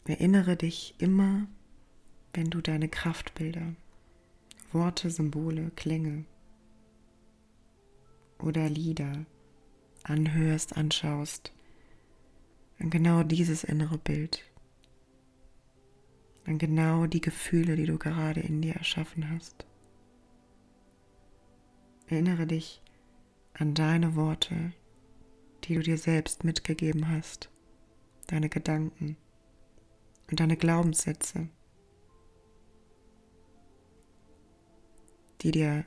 Erinnere 0.06 0.58
dich 0.58 0.96
immer, 0.98 1.48
wenn 2.34 2.50
du 2.50 2.62
deine 2.62 2.90
Kraftbilder, 2.90 3.76
Worte, 4.72 5.10
Symbole, 5.10 5.72
Klänge 5.76 6.26
oder 8.40 8.70
Lieder 8.70 9.26
anhörst, 10.04 10.78
anschaust, 10.78 11.52
an 12.80 12.90
genau 12.90 13.24
dieses 13.24 13.64
innere 13.64 13.98
Bild, 13.98 14.44
an 16.46 16.58
genau 16.58 17.06
die 17.06 17.22
Gefühle, 17.22 17.76
die 17.76 17.86
du 17.86 17.98
gerade 17.98 18.40
in 18.40 18.62
dir 18.62 18.74
erschaffen 18.74 19.30
hast. 19.30 19.66
Erinnere 22.08 22.48
dich 22.48 22.82
an 23.54 23.74
deine 23.74 24.16
Worte, 24.16 24.74
die 25.64 25.76
du 25.76 25.82
dir 25.82 25.98
selbst 25.98 26.44
mitgegeben 26.44 27.10
hast, 27.10 27.50
deine 28.28 28.50
Gedanken 28.50 29.18
und 30.30 30.40
deine 30.40 30.58
Glaubenssätze, 30.58 31.50
die 35.42 35.52
dir 35.52 35.86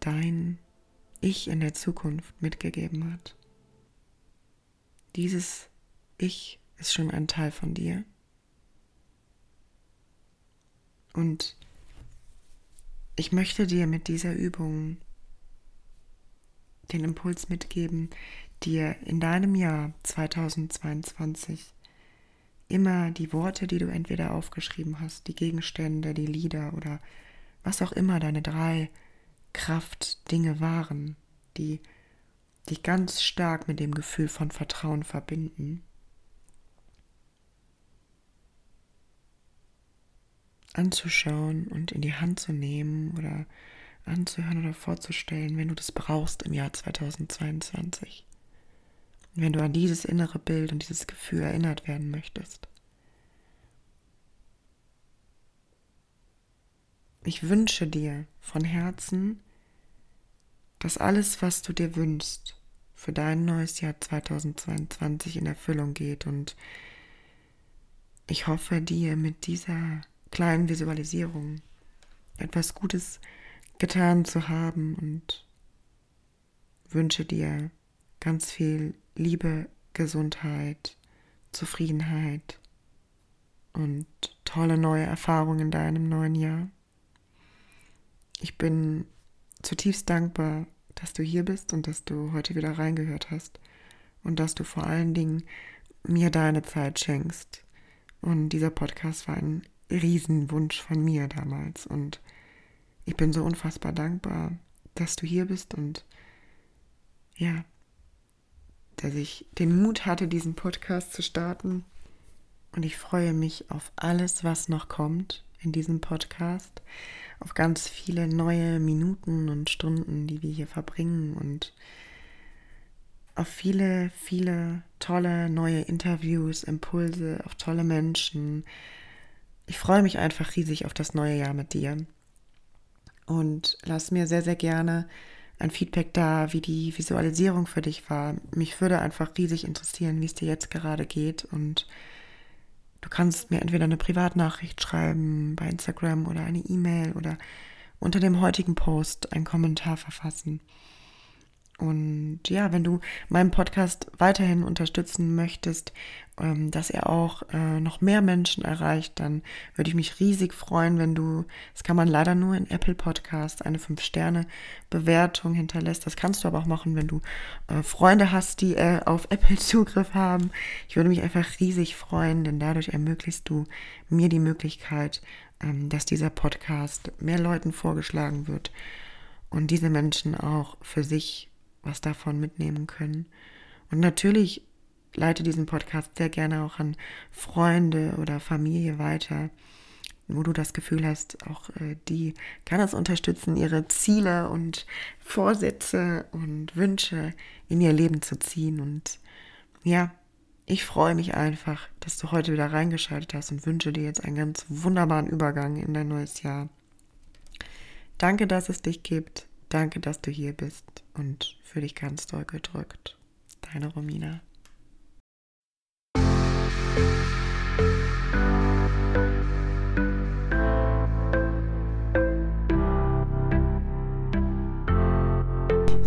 dein 0.00 0.58
Ich 1.20 1.48
in 1.48 1.60
der 1.60 1.74
Zukunft 1.74 2.40
mitgegeben 2.40 3.12
hat. 3.12 3.36
Dieses 5.16 5.68
Ich 6.16 6.58
ist 6.78 6.92
schon 6.92 7.10
ein 7.10 7.28
Teil 7.28 7.50
von 7.50 7.74
dir. 7.74 8.04
Und 11.12 11.56
ich 13.16 13.32
möchte 13.32 13.66
dir 13.66 13.86
mit 13.86 14.08
dieser 14.08 14.32
Übung 14.32 14.96
den 16.92 17.04
Impuls 17.04 17.48
mitgeben, 17.48 18.10
dir 18.62 18.96
in 19.04 19.20
deinem 19.20 19.54
Jahr 19.54 19.92
2022 20.04 21.74
immer 22.68 23.10
die 23.10 23.32
Worte, 23.32 23.66
die 23.66 23.78
du 23.78 23.86
entweder 23.88 24.32
aufgeschrieben 24.32 25.00
hast, 25.00 25.26
die 25.26 25.34
Gegenstände, 25.34 26.14
die 26.14 26.26
Lieder 26.26 26.72
oder 26.74 27.00
was 27.62 27.82
auch 27.82 27.92
immer 27.92 28.20
deine 28.20 28.42
drei 28.42 28.90
Kraftdinge 29.52 30.60
waren, 30.60 31.16
die 31.56 31.80
dich 32.68 32.82
ganz 32.82 33.22
stark 33.22 33.68
mit 33.68 33.80
dem 33.80 33.92
Gefühl 33.92 34.28
von 34.28 34.50
Vertrauen 34.50 35.02
verbinden, 35.02 35.82
anzuschauen 40.72 41.66
und 41.66 41.92
in 41.92 42.00
die 42.00 42.14
Hand 42.14 42.38
zu 42.38 42.52
nehmen 42.52 43.16
oder 43.18 43.46
anzuhören 44.04 44.64
oder 44.64 44.74
vorzustellen, 44.74 45.56
wenn 45.56 45.68
du 45.68 45.74
das 45.74 45.92
brauchst 45.92 46.42
im 46.44 46.52
Jahr 46.52 46.72
2022 46.72 48.24
wenn 49.34 49.52
du 49.52 49.62
an 49.62 49.72
dieses 49.72 50.04
innere 50.04 50.38
Bild 50.38 50.72
und 50.72 50.82
dieses 50.82 51.06
Gefühl 51.06 51.42
erinnert 51.42 51.86
werden 51.86 52.10
möchtest. 52.10 52.68
Ich 57.22 57.48
wünsche 57.48 57.86
dir 57.86 58.26
von 58.40 58.64
Herzen, 58.64 59.40
dass 60.78 60.96
alles, 60.96 61.42
was 61.42 61.60
du 61.60 61.74
dir 61.74 61.94
wünschst, 61.94 62.56
für 62.94 63.12
dein 63.12 63.44
neues 63.44 63.80
Jahr 63.80 63.94
2022 64.00 65.36
in 65.36 65.46
Erfüllung 65.46 65.92
geht. 65.92 66.26
Und 66.26 66.56
ich 68.26 68.46
hoffe 68.46 68.80
dir 68.80 69.16
mit 69.16 69.46
dieser 69.46 70.00
kleinen 70.30 70.68
Visualisierung 70.68 71.60
etwas 72.38 72.74
Gutes 72.74 73.20
getan 73.78 74.24
zu 74.24 74.48
haben 74.48 74.94
und 74.94 75.44
wünsche 76.88 77.24
dir 77.26 77.70
ganz 78.18 78.50
viel 78.50 78.94
Liebe, 79.14 79.68
Gesundheit, 79.92 80.96
Zufriedenheit 81.52 82.58
und 83.74 84.06
tolle 84.44 84.78
neue 84.78 85.04
Erfahrungen 85.04 85.60
in 85.60 85.70
deinem 85.70 86.08
neuen 86.08 86.34
Jahr. 86.34 86.68
Ich 88.42 88.56
bin 88.56 89.04
zutiefst 89.62 90.08
dankbar, 90.08 90.66
dass 90.94 91.12
du 91.12 91.22
hier 91.22 91.44
bist 91.44 91.74
und 91.74 91.86
dass 91.86 92.04
du 92.04 92.32
heute 92.32 92.54
wieder 92.54 92.78
reingehört 92.78 93.30
hast 93.30 93.60
und 94.24 94.40
dass 94.40 94.54
du 94.54 94.64
vor 94.64 94.86
allen 94.86 95.12
Dingen 95.12 95.44
mir 96.08 96.30
deine 96.30 96.62
Zeit 96.62 96.98
schenkst. 96.98 97.62
Und 98.22 98.48
dieser 98.48 98.70
Podcast 98.70 99.28
war 99.28 99.36
ein 99.36 99.62
Riesenwunsch 99.90 100.80
von 100.80 101.04
mir 101.04 101.28
damals 101.28 101.86
und 101.86 102.20
ich 103.04 103.16
bin 103.16 103.32
so 103.32 103.44
unfassbar 103.44 103.92
dankbar, 103.92 104.52
dass 104.94 105.16
du 105.16 105.26
hier 105.26 105.46
bist 105.46 105.74
und 105.74 106.06
ja, 107.36 107.64
dass 108.96 109.14
ich 109.14 109.46
den 109.58 109.82
Mut 109.82 110.06
hatte, 110.06 110.28
diesen 110.28 110.54
Podcast 110.54 111.12
zu 111.12 111.22
starten. 111.22 111.84
Und 112.72 112.84
ich 112.84 112.96
freue 112.96 113.32
mich 113.32 113.70
auf 113.70 113.92
alles, 113.96 114.44
was 114.44 114.68
noch 114.68 114.88
kommt 114.88 115.42
in 115.62 115.72
diesem 115.72 116.00
Podcast, 116.00 116.82
auf 117.40 117.54
ganz 117.54 117.88
viele 117.88 118.26
neue 118.26 118.78
Minuten 118.80 119.48
und 119.48 119.70
Stunden, 119.70 120.26
die 120.26 120.42
wir 120.42 120.50
hier 120.50 120.66
verbringen 120.66 121.34
und 121.34 121.72
auf 123.34 123.48
viele, 123.48 124.10
viele 124.10 124.82
tolle 124.98 125.48
neue 125.48 125.80
Interviews, 125.80 126.62
Impulse, 126.62 127.40
auf 127.44 127.54
tolle 127.54 127.84
Menschen. 127.84 128.64
Ich 129.66 129.78
freue 129.78 130.02
mich 130.02 130.18
einfach 130.18 130.56
riesig 130.56 130.84
auf 130.84 130.92
das 130.94 131.14
neue 131.14 131.36
Jahr 131.36 131.54
mit 131.54 131.72
dir. 131.72 131.96
Und 133.26 133.78
lass 133.84 134.10
mir 134.10 134.26
sehr, 134.26 134.42
sehr 134.42 134.56
gerne 134.56 135.08
ein 135.58 135.70
Feedback 135.70 136.12
da, 136.14 136.52
wie 136.52 136.60
die 136.60 136.96
Visualisierung 136.96 137.66
für 137.66 137.82
dich 137.82 138.08
war. 138.10 138.34
Mich 138.54 138.80
würde 138.80 138.98
einfach 138.98 139.30
riesig 139.38 139.64
interessieren, 139.64 140.20
wie 140.20 140.26
es 140.26 140.34
dir 140.34 140.48
jetzt 140.48 140.70
gerade 140.70 141.06
geht. 141.06 141.44
Und 141.44 141.86
du 143.00 143.08
kannst 143.08 143.50
mir 143.50 143.60
entweder 143.60 143.84
eine 143.84 143.96
Privatnachricht 143.96 144.80
schreiben 144.82 145.56
bei 145.56 145.66
Instagram 145.66 146.26
oder 146.26 146.40
eine 146.40 146.60
E-Mail 146.60 147.12
oder 147.12 147.38
unter 147.98 148.20
dem 148.20 148.40
heutigen 148.40 148.74
Post 148.74 149.32
einen 149.32 149.44
Kommentar 149.44 149.96
verfassen. 149.96 150.60
Und 151.80 152.40
ja, 152.48 152.72
wenn 152.72 152.84
du 152.84 153.00
meinen 153.30 153.50
Podcast 153.50 154.06
weiterhin 154.18 154.64
unterstützen 154.64 155.34
möchtest, 155.34 155.94
ähm, 156.38 156.70
dass 156.70 156.90
er 156.90 157.08
auch 157.08 157.42
äh, 157.54 157.80
noch 157.80 158.02
mehr 158.02 158.20
Menschen 158.20 158.62
erreicht, 158.62 159.18
dann 159.18 159.42
würde 159.76 159.88
ich 159.88 159.94
mich 159.94 160.20
riesig 160.20 160.52
freuen, 160.52 160.98
wenn 160.98 161.14
du, 161.14 161.46
das 161.72 161.82
kann 161.82 161.96
man 161.96 162.06
leider 162.06 162.34
nur 162.34 162.54
in 162.54 162.70
Apple 162.70 162.94
Podcast, 162.94 163.64
eine 163.64 163.78
5-Sterne-Bewertung 163.78 165.54
hinterlässt. 165.54 166.04
Das 166.04 166.16
kannst 166.16 166.44
du 166.44 166.48
aber 166.48 166.58
auch 166.58 166.66
machen, 166.66 166.96
wenn 166.96 167.08
du 167.08 167.22
äh, 167.68 167.82
Freunde 167.82 168.30
hast, 168.30 168.60
die 168.60 168.74
äh, 168.74 169.00
auf 169.06 169.28
Apple 169.30 169.56
Zugriff 169.58 170.12
haben. 170.12 170.50
Ich 170.86 170.96
würde 170.96 171.08
mich 171.08 171.22
einfach 171.22 171.60
riesig 171.60 171.96
freuen, 171.96 172.44
denn 172.44 172.60
dadurch 172.60 172.88
ermöglichst 172.88 173.48
du 173.48 173.64
mir 174.10 174.28
die 174.28 174.38
Möglichkeit, 174.38 175.22
ähm, 175.62 175.88
dass 175.88 176.04
dieser 176.04 176.28
Podcast 176.28 177.10
mehr 177.20 177.38
Leuten 177.38 177.72
vorgeschlagen 177.72 178.48
wird 178.48 178.70
und 179.48 179.68
diese 179.68 179.88
Menschen 179.88 180.34
auch 180.34 180.76
für 180.82 181.04
sich 181.04 181.49
was 181.82 182.00
davon 182.00 182.40
mitnehmen 182.40 182.86
können. 182.86 183.26
Und 183.90 184.00
natürlich 184.00 184.62
leite 185.14 185.42
diesen 185.42 185.66
Podcast 185.66 186.16
sehr 186.16 186.28
gerne 186.28 186.62
auch 186.62 186.78
an 186.78 186.96
Freunde 187.30 188.14
oder 188.18 188.40
Familie 188.40 188.98
weiter, 188.98 189.50
wo 190.28 190.42
du 190.42 190.52
das 190.52 190.72
Gefühl 190.72 191.04
hast, 191.04 191.44
auch 191.48 191.70
äh, 191.80 191.96
die 192.08 192.34
kann 192.64 192.80
es 192.80 192.94
unterstützen, 192.94 193.56
ihre 193.56 193.88
Ziele 193.88 194.48
und 194.48 194.86
Vorsätze 195.18 196.26
und 196.30 196.76
Wünsche 196.76 197.34
in 197.68 197.80
ihr 197.80 197.92
Leben 197.92 198.22
zu 198.22 198.38
ziehen. 198.38 198.80
Und 198.80 199.18
ja, 199.82 200.12
ich 200.66 200.84
freue 200.84 201.16
mich 201.16 201.34
einfach, 201.34 201.88
dass 201.98 202.16
du 202.16 202.30
heute 202.30 202.52
wieder 202.52 202.72
reingeschaltet 202.72 203.34
hast 203.34 203.50
und 203.50 203.66
wünsche 203.66 203.92
dir 203.92 204.04
jetzt 204.04 204.24
einen 204.24 204.36
ganz 204.36 204.66
wunderbaren 204.68 205.26
Übergang 205.26 205.76
in 205.76 205.94
dein 205.94 206.06
neues 206.08 206.42
Jahr. 206.42 206.68
Danke, 208.18 208.46
dass 208.46 208.68
es 208.68 208.82
dich 208.82 209.02
gibt. 209.02 209.48
Danke, 209.70 210.00
dass 210.00 210.20
du 210.20 210.32
hier 210.32 210.52
bist 210.52 210.84
und 211.14 211.56
für 211.62 211.80
dich 211.80 211.94
ganz 211.94 212.26
doll 212.26 212.44
gedrückt. 212.44 213.16
Deine 213.72 213.86
Romina. 213.86 214.40